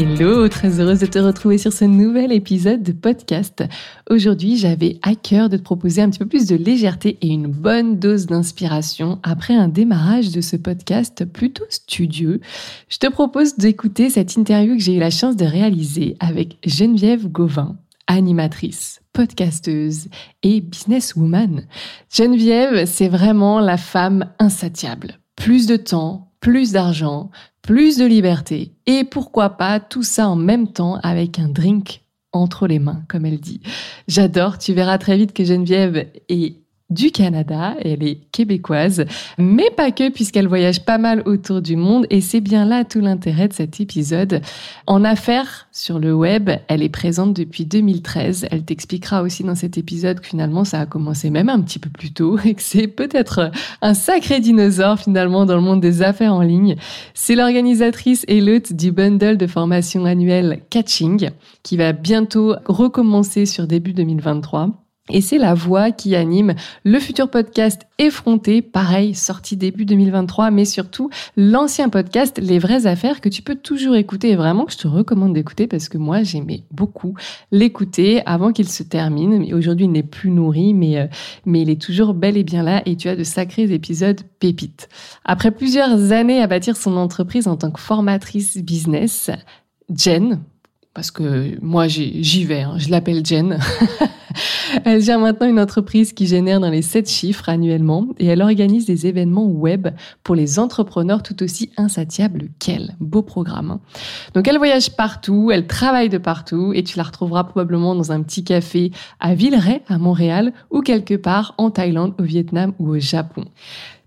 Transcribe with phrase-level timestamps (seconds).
[0.00, 3.64] Hello, très heureuse de te retrouver sur ce nouvel épisode de podcast.
[4.08, 7.48] Aujourd'hui, j'avais à cœur de te proposer un petit peu plus de légèreté et une
[7.48, 12.40] bonne dose d'inspiration après un démarrage de ce podcast plutôt studieux.
[12.88, 17.26] Je te propose d'écouter cette interview que j'ai eu la chance de réaliser avec Geneviève
[17.26, 17.76] Gauvin,
[18.06, 20.06] animatrice, podcasteuse
[20.44, 21.64] et businesswoman.
[22.08, 25.18] Geneviève, c'est vraiment la femme insatiable.
[25.34, 27.30] Plus de temps, plus d'argent,
[27.62, 32.66] plus de liberté et pourquoi pas tout ça en même temps avec un drink entre
[32.66, 33.60] les mains, comme elle dit.
[34.06, 36.56] J'adore, tu verras très vite que Geneviève est
[36.90, 39.04] du Canada, elle est québécoise,
[39.36, 43.00] mais pas que puisqu'elle voyage pas mal autour du monde et c'est bien là tout
[43.00, 44.40] l'intérêt de cet épisode.
[44.86, 48.46] En affaires sur le web, elle est présente depuis 2013.
[48.50, 51.90] Elle t'expliquera aussi dans cet épisode que finalement ça a commencé même un petit peu
[51.90, 53.50] plus tôt et que c'est peut-être
[53.82, 56.76] un sacré dinosaure finalement dans le monde des affaires en ligne.
[57.12, 61.30] C'est l'organisatrice et l'hôte du bundle de formation annuel Catching
[61.62, 64.87] qui va bientôt recommencer sur début 2023.
[65.10, 70.64] Et c'est la voix qui anime le futur podcast Effronté, pareil, sorti début 2023, mais
[70.64, 74.78] surtout l'ancien podcast Les vraies affaires que tu peux toujours écouter et vraiment que je
[74.78, 77.14] te recommande d'écouter parce que moi j'aimais beaucoup
[77.50, 79.52] l'écouter avant qu'il se termine.
[79.52, 81.06] Aujourd'hui il n'est plus nourri, mais, euh,
[81.44, 84.88] mais il est toujours bel et bien là et tu as de sacrés épisodes pépites.
[85.24, 89.30] Après plusieurs années à bâtir son entreprise en tant que formatrice business,
[89.94, 90.40] Jen,
[90.98, 92.74] parce que moi j'y vais, hein.
[92.76, 93.56] je l'appelle Jen.
[94.84, 98.84] elle gère maintenant une entreprise qui génère dans les 7 chiffres annuellement et elle organise
[98.84, 99.86] des événements web
[100.24, 102.96] pour les entrepreneurs tout aussi insatiables qu'elle.
[102.98, 103.70] Beau programme.
[103.70, 103.80] Hein.
[104.34, 108.20] Donc elle voyage partout, elle travaille de partout et tu la retrouveras probablement dans un
[108.24, 112.98] petit café à Villeray, à Montréal ou quelque part en Thaïlande, au Vietnam ou au
[112.98, 113.44] Japon.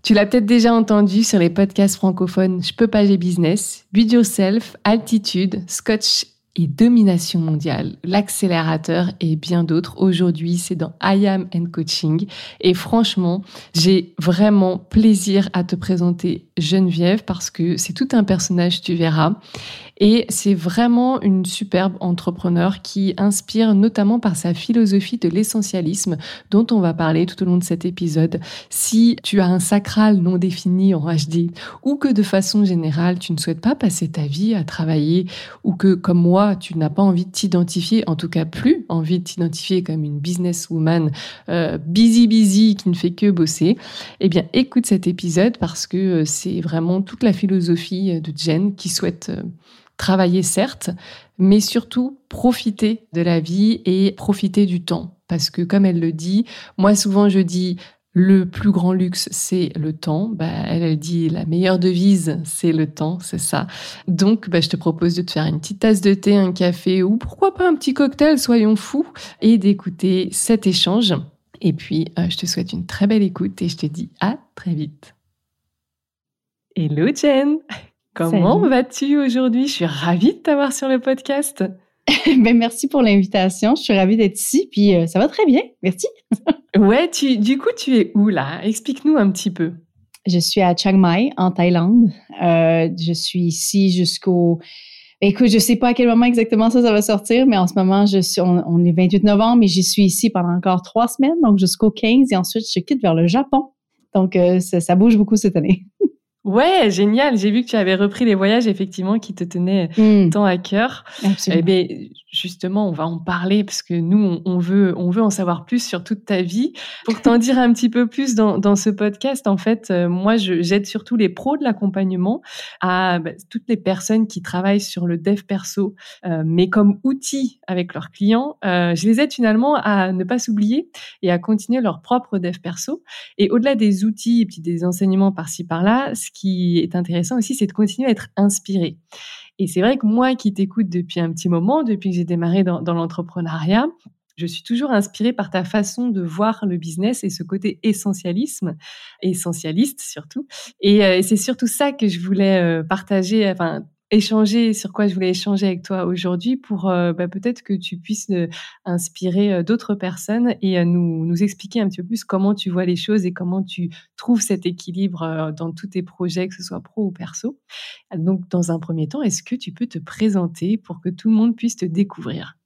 [0.02, 4.12] Tu l'as peut-être déjà entendu sur les podcasts francophones Je peux pas, j'ai business, Build
[4.12, 9.94] Yourself, Altitude, Scotch et domination mondiale, l'accélérateur et bien d'autres.
[9.98, 12.26] Aujourd'hui, c'est dans I Am and Coaching.
[12.60, 13.42] Et franchement,
[13.74, 19.36] j'ai vraiment plaisir à te présenter Geneviève parce que c'est tout un personnage, tu verras.
[19.98, 26.16] Et c'est vraiment une superbe entrepreneur qui inspire notamment par sa philosophie de l'essentialisme
[26.50, 28.40] dont on va parler tout au long de cet épisode.
[28.70, 31.50] Si tu as un sacral non défini en HD
[31.82, 35.26] ou que de façon générale, tu ne souhaites pas passer ta vie à travailler
[35.62, 39.18] ou que comme moi, tu n'as pas envie de t'identifier, en tout cas plus envie
[39.18, 41.10] de t'identifier comme une businesswoman
[41.48, 43.76] euh, busy busy qui ne fait que bosser,
[44.20, 48.74] eh bien écoute cet épisode parce que euh, c'est vraiment toute la philosophie de Jen
[48.74, 49.42] qui souhaite euh,
[50.02, 50.90] travailler certes,
[51.38, 55.16] mais surtout profiter de la vie et profiter du temps.
[55.28, 56.44] Parce que comme elle le dit,
[56.76, 57.76] moi souvent je dis
[58.14, 60.28] le plus grand luxe, c'est le temps.
[60.28, 63.68] Bah, elle, dit la meilleure devise, c'est le temps, c'est ça.
[64.08, 67.02] Donc, bah, je te propose de te faire une petite tasse de thé, un café
[67.04, 69.06] ou pourquoi pas un petit cocktail, soyons fous,
[69.40, 71.14] et d'écouter cet échange.
[71.62, 74.36] Et puis, euh, je te souhaite une très belle écoute et je te dis à
[74.56, 75.14] très vite.
[76.76, 77.60] Hello Jen
[78.14, 79.66] Comment vas-tu aujourd'hui?
[79.66, 81.64] Je suis ravie de t'avoir sur le podcast.
[82.26, 83.74] ben, merci pour l'invitation.
[83.74, 85.62] Je suis ravie d'être ici, puis euh, ça va très bien.
[85.82, 86.06] Merci.
[86.78, 88.60] ouais, tu, du coup, tu es où là?
[88.64, 89.72] Explique-nous un petit peu.
[90.26, 92.10] Je suis à Chiang Mai, en Thaïlande.
[92.42, 94.60] Euh, je suis ici jusqu'au...
[95.22, 97.74] Écoute, je sais pas à quel moment exactement ça, ça va sortir, mais en ce
[97.76, 101.40] moment, je suis, on, est 28 novembre et j'y suis ici pendant encore trois semaines,
[101.42, 103.70] donc jusqu'au 15 et ensuite je quitte vers le Japon.
[104.14, 105.86] Donc, euh, ça, ça bouge beaucoup cette année.
[106.44, 107.36] Ouais, génial.
[107.36, 110.30] J'ai vu que tu avais repris les voyages, effectivement, qui te tenaient hmm.
[110.30, 111.04] tant à cœur.
[111.24, 111.60] Absolument.
[111.60, 111.86] Eh bien,
[112.32, 115.86] justement, on va en parler parce que nous, on veut, on veut en savoir plus
[115.86, 116.72] sur toute ta vie.
[117.04, 120.36] Pour t'en dire un petit peu plus dans, dans ce podcast, en fait, euh, moi,
[120.38, 122.40] j'aide surtout les pros de l'accompagnement
[122.80, 125.94] à bah, toutes les personnes qui travaillent sur le dev perso,
[126.24, 128.56] euh, mais comme outil avec leurs clients.
[128.64, 130.88] Euh, je les aide finalement à ne pas s'oublier
[131.20, 133.02] et à continuer leur propre dev perso.
[133.36, 137.66] Et au-delà des outils et des enseignements par-ci par-là, ce qui est intéressant aussi, c'est
[137.66, 138.96] de continuer à être inspiré.
[139.62, 142.64] Et c'est vrai que moi qui t'écoute depuis un petit moment, depuis que j'ai démarré
[142.64, 143.86] dans, l'entrepreneuriat,
[144.36, 148.76] je suis toujours inspirée par ta façon de voir le business et ce côté essentialisme,
[149.22, 150.48] essentialiste surtout.
[150.80, 155.14] Et, euh, c'est surtout ça que je voulais euh, partager, enfin échanger, sur quoi je
[155.14, 158.46] voulais échanger avec toi aujourd'hui, pour euh, bah, peut-être que tu puisses euh,
[158.84, 162.84] inspirer euh, d'autres personnes et nous, nous expliquer un petit peu plus comment tu vois
[162.84, 166.80] les choses et comment tu trouves cet équilibre dans tous tes projets, que ce soit
[166.80, 167.58] pro ou perso.
[168.14, 171.34] Donc, dans un premier temps, est-ce que tu peux te présenter pour que tout le
[171.34, 172.56] monde puisse te découvrir?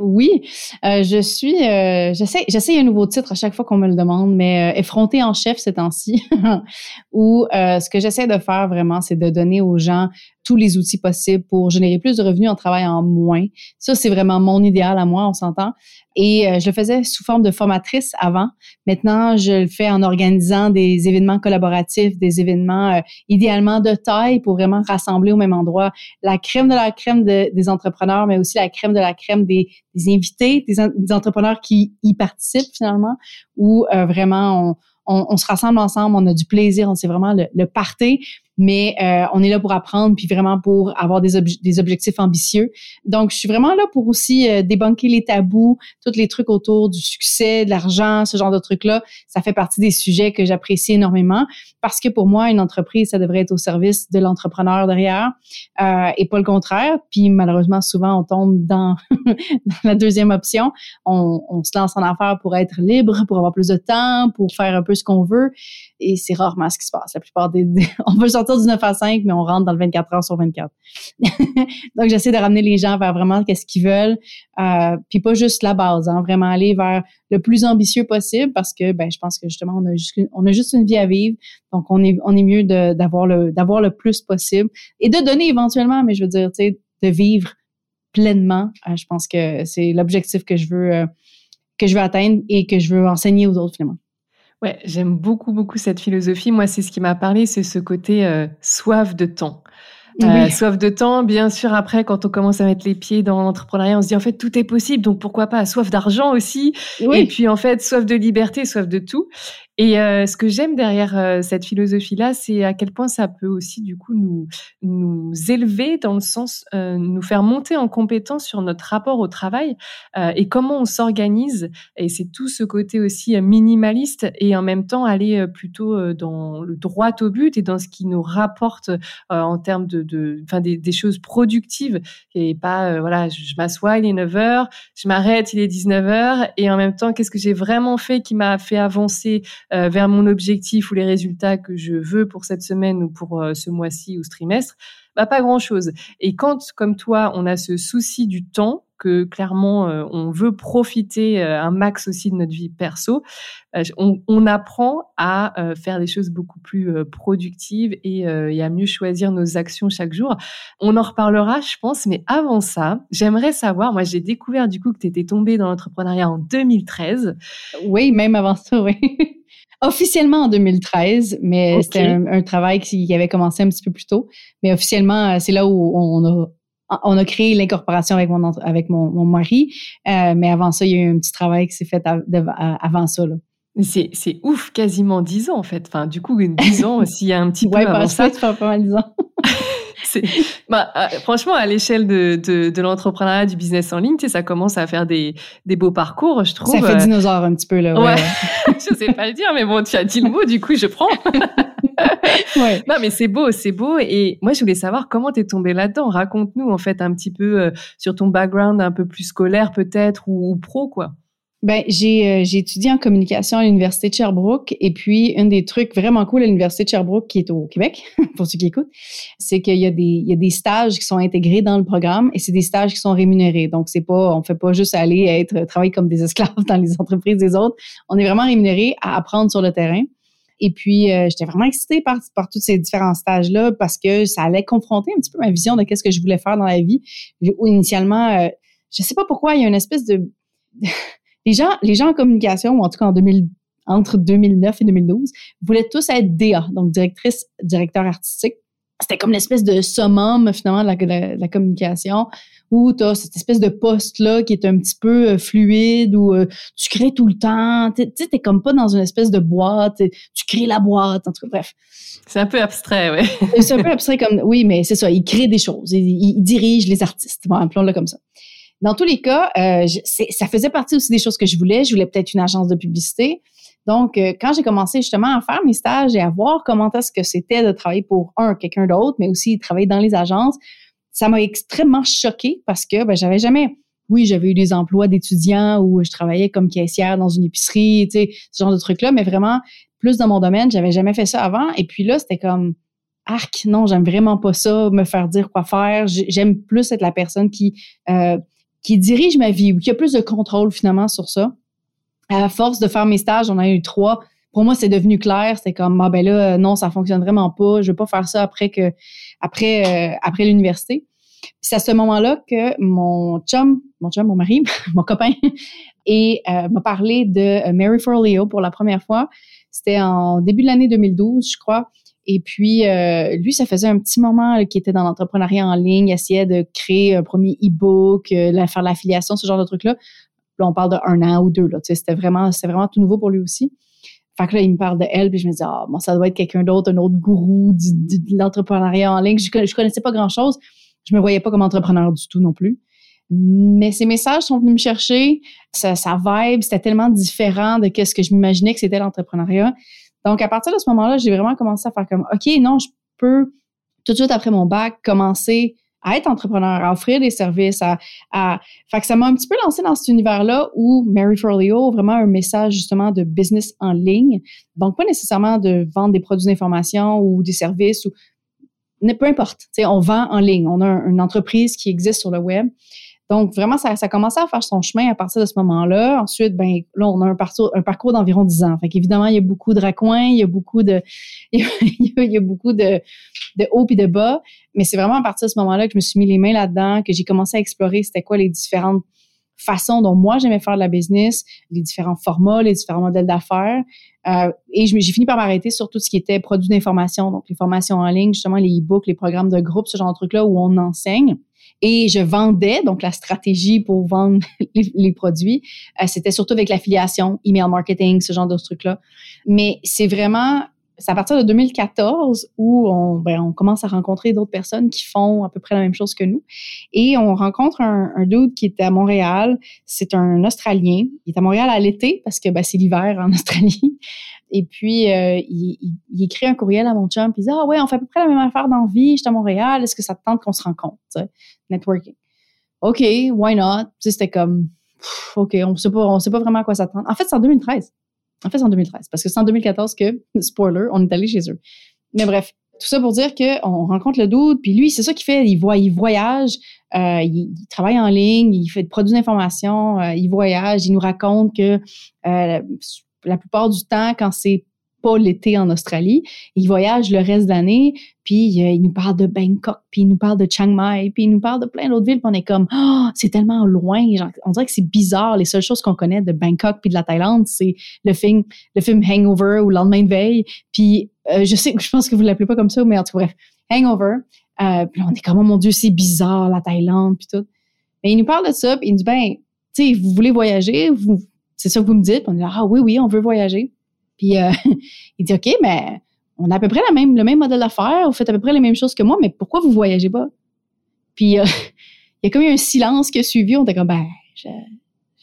[0.00, 0.48] Oui,
[0.84, 3.96] euh, je suis, euh, j'essaie, j'essaie un nouveau titre à chaque fois qu'on me le
[3.96, 6.22] demande, mais euh, effronté en chef ces temps-ci,
[7.12, 10.08] où euh, ce que j'essaie de faire vraiment, c'est de donner aux gens
[10.44, 13.44] tous les outils possibles pour générer plus de revenus en travaillant moins.
[13.78, 15.72] Ça, c'est vraiment mon idéal à moi, on s'entend.
[16.16, 18.48] Et euh, je le faisais sous forme de formatrice avant.
[18.86, 24.40] Maintenant, je le fais en organisant des événements collaboratifs, des événements euh, idéalement de taille
[24.40, 25.92] pour vraiment rassembler au même endroit
[26.22, 29.68] la crème de la crème des entrepreneurs, mais aussi la crème de la crème des,
[30.08, 33.16] invités, des, entrepreneurs qui y participent finalement,
[33.56, 34.76] où euh, vraiment
[35.06, 38.20] on, on, se rassemble ensemble, on a du plaisir, on sait vraiment le, le party,
[38.60, 42.70] mais euh, on est là pour apprendre puis vraiment pour avoir des, des objectifs ambitieux.
[43.06, 46.90] Donc, je suis vraiment là pour aussi euh, débunker les tabous, tous les trucs autour
[46.90, 49.02] du succès, de l'argent, ce genre de trucs-là.
[49.28, 51.46] Ça fait partie des sujets que j'apprécie énormément
[51.80, 55.30] parce que pour moi, une entreprise, ça devrait être au service de l'entrepreneur derrière
[55.80, 56.98] euh, et pas le contraire.
[57.10, 58.94] Puis malheureusement, souvent, on tombe dans,
[59.84, 60.70] la deuxième option.
[61.06, 64.52] On, on se lance en affaires pour être libre, pour avoir plus de temps, pour
[64.54, 65.50] faire un peu ce qu'on veut.
[66.00, 67.12] Et c'est rarement ce qui se passe.
[67.14, 67.66] La plupart des,
[68.06, 70.36] on veut sortir du 9 à 5, mais on rentre dans le 24 heures sur
[70.36, 70.70] 24.
[71.96, 74.18] Donc, j'essaie de ramener les gens vers vraiment qu'est-ce qu'ils veulent,
[74.58, 78.72] euh, puis pas juste la base, hein, vraiment aller vers le plus ambitieux possible parce
[78.72, 81.06] que, ben, je pense que justement, on a juste, on a juste une vie à
[81.06, 81.36] vivre,
[81.72, 85.48] donc on est, on est mieux d'avoir le, d'avoir le plus possible et de donner
[85.48, 87.52] éventuellement, mais je veux dire, tu sais, de vivre
[88.12, 88.70] pleinement.
[88.88, 91.06] Euh, je pense que c'est l'objectif que je veux, euh,
[91.78, 93.98] que je veux atteindre et que je veux enseigner aux autres finalement.
[94.62, 96.52] Ouais, j'aime beaucoup, beaucoup cette philosophie.
[96.52, 99.62] Moi, c'est ce qui m'a parlé, c'est ce côté euh, soif de temps.
[100.22, 103.42] Euh, soif de temps, bien sûr, après, quand on commence à mettre les pieds dans
[103.42, 105.64] l'entrepreneuriat, on se dit, en fait, tout est possible, donc pourquoi pas?
[105.64, 106.74] Soif d'argent aussi.
[107.00, 109.28] Et puis, en fait, soif de liberté, soif de tout.
[109.82, 113.46] Et euh, ce que j'aime derrière euh, cette philosophie-là, c'est à quel point ça peut
[113.46, 114.46] aussi du coup nous
[114.82, 119.26] nous élever dans le sens euh, nous faire monter en compétence sur notre rapport au
[119.26, 119.78] travail
[120.36, 121.70] et comment on s'organise.
[121.96, 126.76] Et c'est tout ce côté aussi minimaliste et en même temps aller plutôt dans le
[126.76, 128.90] droit au but et dans ce qui nous rapporte
[129.30, 132.00] en termes de, de des, choses productives
[132.34, 136.06] et pas voilà je, je m'assois il est 9 heures, je m'arrête il est 19
[136.06, 139.42] heures et en même temps qu'est-ce que j'ai vraiment fait qui m'a fait avancer
[139.72, 143.40] euh, vers mon objectif ou les résultats que je veux pour cette semaine ou pour
[143.40, 144.74] euh, ce mois-ci ou ce trimestre,
[145.14, 145.92] bah pas grand-chose.
[146.18, 150.54] Et quand, comme toi, on a ce souci du temps, que clairement euh, on veut
[150.54, 153.22] profiter un max aussi de notre vie perso,
[153.96, 159.56] on, apprend à faire des choses beaucoup plus productives et, et, à mieux choisir nos
[159.56, 160.36] actions chaque jour.
[160.80, 164.92] On en reparlera, je pense, mais avant ça, j'aimerais savoir, moi j'ai découvert du coup
[164.92, 167.36] que tu étais tombée dans l'entrepreneuriat en 2013.
[167.86, 168.98] Oui, même avant ça, oui.
[169.82, 174.28] Officiellement en 2013, mais c'était un, travail qui, avait commencé un petit peu plus tôt.
[174.62, 176.48] Mais officiellement, euh, c'est là où on a
[177.04, 179.72] on a créé l'incorporation avec mon avec mon, mon mari.
[180.08, 183.06] Euh, mais avant ça, il y a eu un petit travail qui s'est fait avant
[183.06, 183.26] ça.
[183.26, 183.36] Là.
[183.82, 185.86] C'est, c'est ouf, quasiment dix ans en fait.
[185.86, 188.26] Enfin, du coup, dix ans, s'il y a un petit peu ouais, avant ça.
[188.26, 189.14] Ouais, pas mal dix ans.
[190.68, 194.32] bah, euh, franchement, à l'échelle de, de, de l'entrepreneuriat, du business en ligne, tu sais,
[194.32, 195.34] ça commence à faire des,
[195.66, 196.74] des beaux parcours, je trouve.
[196.74, 197.98] Ça fait dinosaure un petit peu, là.
[197.98, 198.16] Ouais.
[198.88, 200.86] je sais pas le dire, mais bon, tu as dit le mot, du coup, je
[200.86, 201.08] prends.
[202.56, 202.82] ouais.
[202.88, 203.98] Non, mais c'est beau, c'est beau.
[203.98, 206.08] Et moi, je voulais savoir comment tu es tombée là-dedans.
[206.08, 210.24] Raconte-nous, en fait, un petit peu euh, sur ton background un peu plus scolaire, peut-être,
[210.26, 211.14] ou, ou pro, quoi.
[211.62, 214.74] Ben, j'ai, euh, j'ai étudié en communication à l'Université de Sherbrooke.
[214.80, 218.02] Et puis, un des trucs vraiment cool à l'Université de Sherbrooke, qui est au Québec,
[218.36, 218.88] pour ceux qui écoutent,
[219.38, 221.84] c'est qu'il y a des, il y a des stages qui sont intégrés dans le
[221.84, 223.68] programme et c'est des stages qui sont rémunérés.
[223.68, 226.98] Donc, c'est pas, on fait pas juste aller être, travailler comme des esclaves dans les
[226.98, 227.76] entreprises des autres.
[228.08, 230.02] On est vraiment rémunéré à apprendre sur le terrain.
[230.60, 234.44] Et puis, euh, j'étais vraiment excitée par, par tous ces différents stages-là parce que ça
[234.44, 236.80] allait confronter un petit peu ma vision de qu'est-ce que je voulais faire dans la
[236.80, 237.02] vie.
[237.66, 238.48] Initialement, euh,
[238.90, 240.30] je sais pas pourquoi, il y a une espèce de
[241.46, 243.48] les gens, les gens en communication, ou en tout cas en 2000,
[243.86, 245.30] entre 2009 et 2012,
[245.62, 248.54] voulaient tous être DA, donc directrice, directeur artistique.
[249.00, 252.26] C'était comme l'espèce de summum finalement de la, la, communication
[252.70, 256.34] où tu as cette espèce de poste-là qui est un petit peu euh, fluide, où
[256.34, 257.90] euh, tu crées tout le temps.
[257.96, 260.02] Tu sais, t'es comme pas dans une espèce de boîte,
[260.34, 261.72] tu crées la boîte, en tout cas, bref.
[262.26, 263.26] C'est un peu abstrait, oui.
[263.62, 266.42] c'est un peu abstrait comme, oui, mais c'est ça, il crée des choses, il, il
[266.42, 268.18] dirige les artistes, bon, appelons-le comme ça.
[268.80, 269.86] Dans tous les cas, euh,
[270.30, 271.84] ça faisait partie aussi des choses que je voulais.
[271.84, 273.42] Je voulais peut-être une agence de publicité.
[273.86, 277.12] Donc, euh, quand j'ai commencé justement à faire mes stages et à voir comment est-ce
[277.12, 280.56] que c'était de travailler pour un, quelqu'un d'autre, mais aussi travailler dans les agences,
[281.12, 283.76] ça m'a extrêmement choqué parce que ben, j'avais jamais,
[284.08, 288.18] oui, j'avais eu des emplois d'étudiants où je travaillais comme caissière dans une épicerie, tu
[288.18, 289.60] sais, ce genre de trucs-là, mais vraiment
[289.98, 291.72] plus dans mon domaine, j'avais jamais fait ça avant.
[291.76, 292.74] Et puis là, c'était comme,
[293.26, 296.06] arc, non, j'aime vraiment pas ça, me faire dire quoi faire.
[296.06, 297.74] J'aime plus être la personne qui,
[298.08, 298.38] euh,
[298.82, 301.52] qui dirige ma vie ou qui a plus de contrôle finalement sur ça.
[302.28, 304.20] À force de faire mes stages, on a eu trois.
[304.52, 305.58] Pour moi, c'est devenu clair.
[305.62, 307.82] C'est comme, ah ben là, non, ça fonctionne vraiment pas.
[307.82, 308.92] Je veux pas faire ça après que,
[309.40, 311.06] après, euh, après l'université.
[311.60, 314.62] C'est à ce moment-là que mon chum, mon chum, mon mari,
[314.94, 315.32] mon copain,
[316.06, 319.28] et euh, m'a parlé de Mary for Leo pour la première fois.
[319.70, 321.90] C'était en début de l'année 2012, je crois.
[322.32, 326.10] Et puis, euh, lui, ça faisait un petit moment qu'il était dans l'entrepreneuriat en ligne,
[326.10, 329.96] essayait de créer un premier e-book, euh, faire l'affiliation, ce genre de trucs-là.
[330.60, 331.68] Là, on parle d'un an ou deux.
[331.82, 333.72] C'était vraiment, c'était vraiment tout nouveau pour lui aussi.
[334.38, 336.14] Fait que là, il me parle de elle, puis je me dis, ah, bon, ça
[336.14, 339.36] doit être quelqu'un d'autre, un autre gourou de l'entrepreneuriat en ligne.
[339.36, 340.56] Je, je connaissais pas grand-chose.
[341.02, 342.78] Je me voyais pas comme entrepreneur du tout non plus.
[343.28, 345.40] Mais ces messages sont venus me chercher.
[345.72, 349.74] Ça, ça vibe, c'était tellement différent de ce que je m'imaginais que c'était l'entrepreneuriat.
[350.24, 352.88] Donc, à partir de ce moment-là, j'ai vraiment commencé à faire comme, OK, non, je
[353.18, 353.52] peux
[354.04, 357.98] tout de suite après mon bac commencer à être entrepreneur, à offrir des services, à,
[358.32, 358.60] à...
[358.92, 362.26] que ça m'a un petit peu lancé dans cet univers-là où Mary Forleo, vraiment un
[362.26, 364.40] message justement de business en ligne.
[364.76, 368.12] Donc, pas nécessairement de vendre des produits d'information ou des services ou
[369.18, 369.66] peu importe.
[369.78, 370.68] On vend en ligne.
[370.68, 372.68] On a une entreprise qui existe sur le web.
[373.30, 376.20] Donc, vraiment, ça, ça a commencé à faire son chemin à partir de ce moment-là.
[376.20, 378.76] Ensuite, ben là, on a un parcours, d'environ 10 ans.
[378.78, 381.00] Fait qu'évidemment, il y a beaucoup de raccoins, il y a beaucoup de,
[381.52, 383.00] il y a, beaucoup de,
[383.56, 384.42] de hauts et de bas.
[384.74, 386.52] Mais c'est vraiment à partir de ce moment-là que je me suis mis les mains
[386.52, 389.04] là-dedans, que j'ai commencé à explorer c'était quoi les différentes
[389.56, 393.84] façons dont moi j'aimais faire de la business, les différents formats, les différents modèles d'affaires.
[394.26, 397.54] Euh, et j'ai fini par m'arrêter sur tout ce qui était produits d'information, donc les
[397.54, 400.58] formations en ligne, justement les e-books, les programmes de groupe, ce genre de trucs-là où
[400.58, 401.36] on enseigne
[401.82, 405.62] et je vendais, donc la stratégie pour vendre les, produits,
[406.02, 409.00] euh, c'était surtout avec l'affiliation, email marketing, ce genre de trucs-là.
[409.46, 410.62] Mais c'est vraiment,
[410.98, 415.06] c'est à partir de 2014 où on, ben, on commence à rencontrer d'autres personnes qui
[415.06, 416.42] font à peu près la même chose que nous.
[416.92, 419.58] Et on rencontre un, un dude qui était à Montréal.
[419.86, 421.06] C'est un Australien.
[421.24, 423.98] Il est à Montréal à l'été parce que ben, c'est l'hiver en Australie.
[424.50, 427.80] Et puis, euh, il, écrit un courriel à mon chum, puis il dit Ah ouais,
[427.80, 429.82] on fait à peu près la même affaire dans la vie, je suis à Montréal,
[429.82, 430.98] est-ce que ça te tente qu'on se rencontre?
[431.68, 432.14] Networking.
[432.80, 433.90] OK, why not?
[433.98, 434.68] C'était comme
[435.36, 437.08] OK, on on sait pas vraiment à quoi s'attendre.
[437.08, 437.92] En fait, c'est en 2013.
[438.44, 441.26] En fait, c'est en 2013, parce que c'est en 2014 que, spoiler, on est allé
[441.26, 441.60] chez eux.
[442.14, 445.24] Mais bref, tout ça pour dire qu'on rencontre le doute, puis lui, c'est ça qu'il
[445.24, 445.46] fait.
[445.46, 446.56] Il, voyage,
[446.94, 451.00] euh, il, travaille en ligne, il fait des produits d'information, euh, il voyage, il nous
[451.00, 451.78] raconte que
[453.24, 454.64] la plupart du temps, quand c'est
[455.02, 456.22] pas l'été en Australie,
[456.56, 460.08] il voyage le reste de l'année, puis euh, il nous parle de Bangkok, puis il
[460.08, 462.34] nous parle de Chiang Mai, puis il nous parle de plein d'autres villes, puis on
[462.34, 464.04] est comme oh, c'est tellement loin,
[464.44, 465.36] on dirait que c'est bizarre.
[465.36, 467.74] Les seules choses qu'on connaît de Bangkok puis de la Thaïlande, c'est
[468.04, 472.08] le film le film Hangover ou Lendemain de veille, puis euh, je sais je pense
[472.08, 473.34] que vous l'appelez pas comme ça, mais en tout cas bref,
[473.70, 474.16] Hangover.
[474.60, 477.46] Euh, puis on est comme oh mon dieu, c'est bizarre la Thaïlande puis tout.
[478.04, 479.34] Mais il nous parle de ça, puis il nous dit ben
[479.74, 481.20] tu sais, vous voulez voyager, vous
[481.60, 482.24] c'est ça que vous me dites.
[482.26, 483.70] on est là, ah oui, oui, on veut voyager.
[484.16, 484.50] Puis euh,
[485.18, 486.00] il dit, OK, mais
[486.38, 488.60] on a à peu près le même modèle d'affaires, vous faites à peu près les
[488.60, 490.26] mêmes choses que moi, mais pourquoi vous voyagez pas?
[491.14, 491.44] Puis euh,
[492.22, 493.58] il y a comme eu un silence qui a suivi.
[493.58, 494.48] On était comme, ben, je,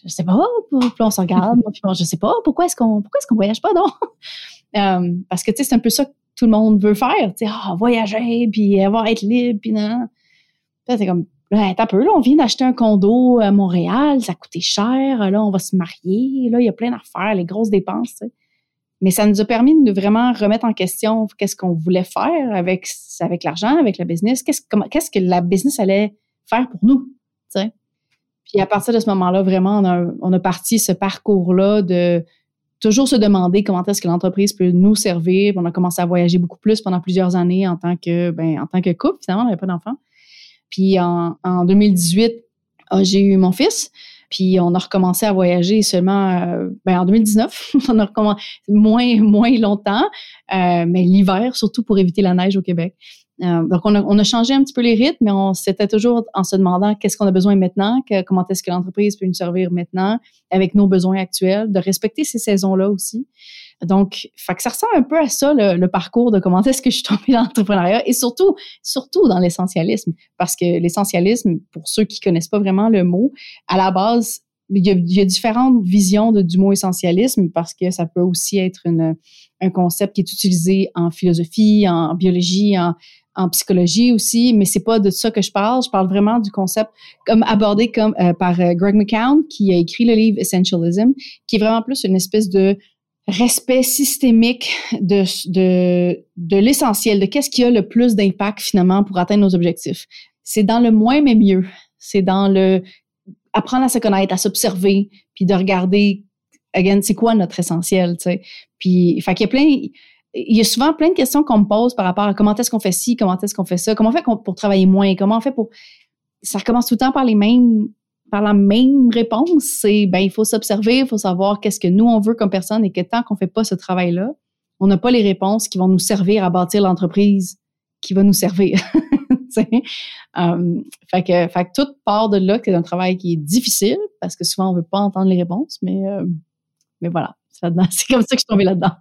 [0.04, 0.38] je sais pas.
[0.70, 1.60] Puis on se regarde.
[1.72, 2.36] puis bon, je sais pas.
[2.44, 3.86] Pourquoi est-ce qu'on, pourquoi est-ce qu'on voyage pas, non?
[4.76, 7.34] Euh, parce que, c'est un peu ça que tout le monde veut faire.
[7.46, 10.08] Ah, voyager, puis avoir, être libre, puis non.
[10.86, 14.34] Puis c'est comme, Là, un peu, là, on vient d'acheter un condo à Montréal, ça
[14.34, 17.46] a coûté cher, là, on va se marier, là, il y a plein d'affaires, les
[17.46, 18.22] grosses dépenses,
[19.00, 22.88] Mais ça nous a permis de vraiment remettre en question qu'est-ce qu'on voulait faire avec,
[23.22, 26.16] avec l'argent, avec la business, qu'est-ce, qu'est-ce que la business allait
[26.50, 27.08] faire pour nous.
[27.54, 32.26] Puis à partir de ce moment-là, vraiment, on a, on a parti ce parcours-là de
[32.80, 35.54] toujours se demander comment est-ce que l'entreprise peut nous servir.
[35.58, 38.68] On a commencé à voyager beaucoup plus pendant plusieurs années en tant que, ben, en
[38.68, 39.18] tant que couple.
[39.24, 39.98] Finalement, on n'avait pas d'enfants.
[40.70, 42.34] Puis en, en 2018,
[42.90, 43.92] ah, j'ai eu mon fils.
[44.30, 47.76] Puis on a recommencé à voyager seulement euh, ben en 2019.
[47.90, 50.04] on a recommencé moins, moins longtemps,
[50.54, 52.96] euh, mais l'hiver, surtout pour éviter la neige au Québec.
[53.44, 55.88] Euh, donc on a, on a, changé un petit peu les rythmes, mais on c'était
[55.88, 59.34] toujours en se demandant qu'est-ce qu'on a besoin maintenant, comment est-ce que l'entreprise peut nous
[59.34, 60.20] servir maintenant
[60.50, 63.28] avec nos besoins actuels, de respecter ces saisons-là aussi.
[63.86, 66.90] Donc, fait que ça ressemble un peu à ça, le, parcours de comment est-ce que
[66.90, 70.14] je suis tombée dans l'entrepreneuriat et surtout, surtout dans l'essentialisme.
[70.38, 73.32] Parce que l'essentialisme, pour ceux qui connaissent pas vraiment le mot,
[73.68, 78.06] à la base, il y, a, différentes visions de, du mot essentialisme parce que ça
[78.06, 79.16] peut aussi être une,
[79.62, 82.94] un concept qui est utilisé en philosophie, en biologie, en,
[83.38, 85.84] en psychologie aussi, mais c'est pas de ça que je parle.
[85.84, 86.90] Je parle vraiment du concept
[87.26, 91.12] comme abordé comme euh, par euh, Greg McCown qui a écrit le livre Essentialism,
[91.46, 92.78] qui est vraiment plus une espèce de
[93.28, 99.18] respect systémique de de, de l'essentiel, de qu'est-ce qui a le plus d'impact finalement pour
[99.18, 100.06] atteindre nos objectifs.
[100.44, 101.66] C'est dans le moins mais mieux.
[101.98, 102.84] C'est dans le
[103.54, 106.24] apprendre à se connaître, à s'observer, puis de regarder
[106.74, 108.42] again, c'est quoi notre essentiel, tu sais.
[108.80, 109.66] Puis, fait qu'il y a plein,
[110.34, 112.70] il y a souvent plein de questions qu'on me pose par rapport à comment est-ce
[112.70, 115.38] qu'on fait ci, comment est-ce qu'on fait ça, comment on fait pour travailler moins, comment
[115.38, 115.70] on fait pour.
[116.44, 117.88] Ça recommence tout le temps par les mêmes,
[118.32, 119.64] par la même réponse.
[119.64, 122.86] C'est, ben, il faut s'observer, il faut savoir qu'est-ce que nous on veut comme personne
[122.86, 124.32] et que tant qu'on fait pas ce travail-là,
[124.80, 127.58] on n'a pas les réponses qui vont nous servir à bâtir l'entreprise
[128.02, 128.80] qui va nous servir.
[130.36, 133.38] um, fait que, fait que tout part de là, que c'est un travail qui est
[133.38, 136.26] difficile parce que souvent on veut pas entendre les réponses, mais, euh,
[137.02, 138.94] mais voilà, c'est comme ça que je suis tombée là-dedans.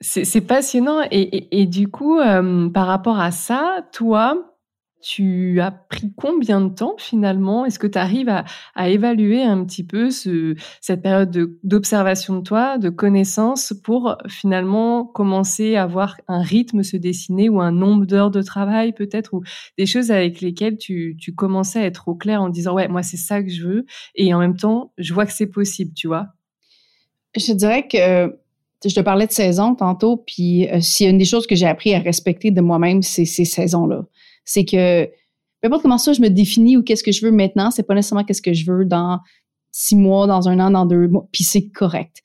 [0.00, 1.00] C'est passionnant.
[1.10, 4.56] Et, et, du coup, euh, par rapport à ça, toi,
[5.00, 7.64] tu as pris combien de temps finalement?
[7.64, 12.78] Est-ce que tu arrives à, évaluer un petit peu ce, cette période d'observation de, toi,
[12.78, 18.30] de connaissance, pour finalement commencer à voir un rythme se dessiner ou un nombre d'heures
[18.30, 19.42] de travail peut-être, ou
[19.76, 23.02] des choses avec lesquelles tu, tu commençais à être au clair en disant, ouais, moi
[23.02, 26.08] c'est ça que je veux, et en même temps, je vois que c'est possible, tu
[26.08, 26.28] vois?
[27.36, 28.34] Je dirais que
[28.84, 31.56] je te parlais de saison tantôt, puis euh, s'il y a une des choses que
[31.56, 34.04] j'ai appris à respecter de moi-même, c'est ces saisons-là.
[34.48, 35.04] C'est que
[35.60, 37.94] peu importe comment ça je me définis ou qu'est-ce que je veux maintenant, c'est pas
[37.94, 39.18] nécessairement qu'est-ce que je veux dans
[39.70, 42.16] six mois, dans un an, dans deux mois, puis c'est correct.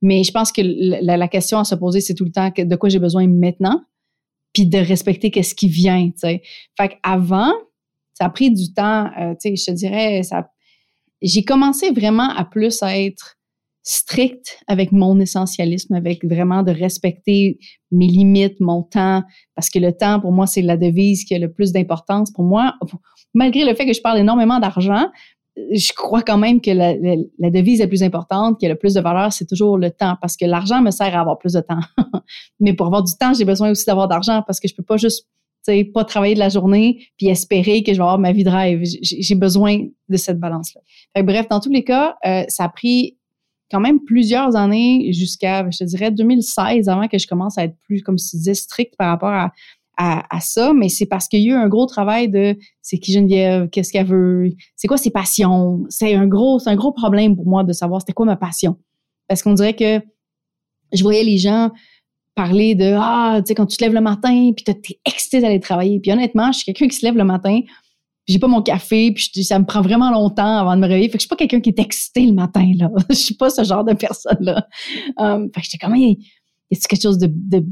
[0.00, 2.88] Mais je pense que la, question à se poser, c'est tout le temps de quoi
[2.88, 3.82] j'ai besoin maintenant,
[4.52, 6.42] puis de respecter qu'est-ce qui vient, tu sais.
[6.76, 7.52] Fait qu'avant,
[8.14, 10.50] ça a pris du temps, euh, je te dirais, ça,
[11.20, 13.38] j'ai commencé vraiment à plus être
[13.82, 17.58] strict avec mon essentialisme, avec vraiment de respecter
[17.90, 19.22] mes limites, mon temps,
[19.54, 22.30] parce que le temps, pour moi, c'est la devise qui a le plus d'importance.
[22.30, 22.74] Pour moi,
[23.34, 25.06] malgré le fait que je parle énormément d'argent,
[25.56, 26.94] je crois quand même que la,
[27.50, 30.36] devise la plus importante, qui a le plus de valeur, c'est toujours le temps, parce
[30.36, 31.80] que l'argent me sert à avoir plus de temps.
[32.60, 34.96] Mais pour avoir du temps, j'ai besoin aussi d'avoir d'argent, parce que je peux pas
[34.96, 35.26] juste
[35.62, 38.50] sais, pas travailler de la journée puis espérer que je vais avoir ma vie de
[38.50, 38.80] rêve.
[38.82, 41.22] J'ai besoin de cette balance-là.
[41.22, 43.18] Bref, dans tous les cas, euh, ça a pris
[43.72, 47.76] quand même plusieurs années jusqu'à, je te dirais, 2016 avant que je commence à être
[47.86, 49.50] plus, comme tu disais, strict par rapport à,
[49.96, 53.12] à, ça, mais c'est parce qu'il y a eu un gros travail de c'est qui
[53.12, 55.84] Geneviève, qu'est-ce qu'elle veut, c'est quoi ses passions.
[55.88, 58.78] C'est un gros, c'est un gros problème pour moi de savoir c'était quoi ma passion.
[59.28, 60.00] Parce qu'on dirait que
[60.92, 61.70] je voyais les gens
[62.34, 65.60] parler de ah, tu sais, quand tu te lèves le matin, puis t'es excité d'aller
[65.60, 66.00] travailler.
[66.00, 67.60] Puis honnêtement, je suis quelqu'un qui se lève le matin,
[68.28, 71.08] j'ai pas mon café, puis ça me prend vraiment longtemps avant de me réveiller.
[71.08, 72.90] Fait que je suis pas quelqu'un qui est excité le matin, là.
[73.10, 74.66] je suis pas ce genre de personne-là.
[75.16, 76.12] Um, fait que j'étais comme, y
[76.72, 77.64] a quelque chose de, de,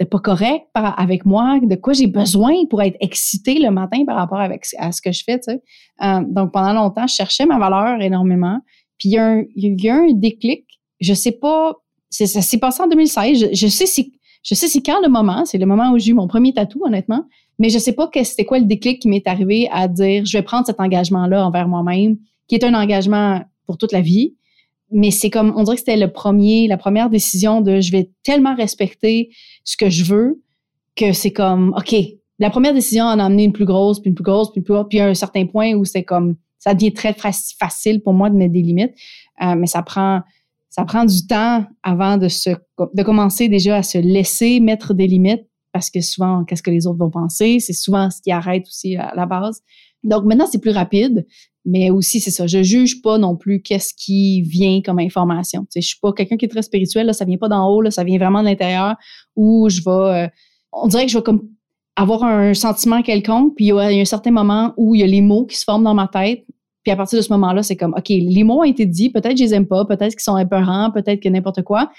[0.00, 1.58] de, pas correct avec moi?
[1.62, 5.12] De quoi j'ai besoin pour être excité le matin par rapport avec, à ce que
[5.12, 5.62] je fais, tu sais?
[6.00, 8.60] Um, donc, pendant longtemps, je cherchais ma valeur énormément.
[8.98, 10.64] Puis, il y, y a un déclic.
[11.00, 11.74] Je sais pas,
[12.10, 13.38] ça s'est passé en 2016.
[13.38, 14.17] Je, je sais si,
[14.48, 15.44] je sais c'est quand le moment.
[15.44, 17.26] C'est le moment où j'ai eu mon premier tatou, honnêtement.
[17.58, 20.38] Mais je sais pas que c'était quoi le déclic qui m'est arrivé à dire je
[20.38, 24.36] vais prendre cet engagement-là envers moi-même, qui est un engagement pour toute la vie.
[24.90, 28.10] Mais c'est comme, on dirait que c'était le premier, la première décision de je vais
[28.22, 29.28] tellement respecter
[29.64, 30.42] ce que je veux
[30.96, 31.94] que c'est comme, OK,
[32.38, 34.64] la première décision en a amené une plus grosse, puis une plus grosse, puis une
[34.64, 38.14] plus grosse, puis à un certain point où c'est comme, ça devient très facile pour
[38.14, 38.94] moi de mettre des limites.
[39.42, 40.22] Euh, mais ça prend,
[40.78, 45.08] ça prend du temps avant de se, de commencer déjà à se laisser mettre des
[45.08, 47.58] limites parce que souvent, qu'est-ce que les autres vont penser?
[47.58, 49.60] C'est souvent ce qui arrête aussi à la base.
[50.04, 51.26] Donc maintenant, c'est plus rapide,
[51.64, 55.62] mais aussi, c'est ça, je juge pas non plus qu'est-ce qui vient comme information.
[55.62, 57.68] Tu sais, je suis pas quelqu'un qui est très spirituel, là, ça vient pas d'en
[57.68, 58.94] haut, là, ça vient vraiment de l'intérieur,
[59.34, 60.28] où je vais, euh,
[60.72, 61.48] on dirait que je vais comme
[61.96, 65.08] avoir un sentiment quelconque, puis il y a un certain moment où il y a
[65.08, 66.44] les mots qui se forment dans ma tête,
[66.82, 69.36] puis à partir de ce moment-là, c'est comme, OK, les mots ont été dits, peut-être
[69.36, 71.90] je les aime pas, peut-être qu'ils sont épeurants, peut-être que n'importe quoi,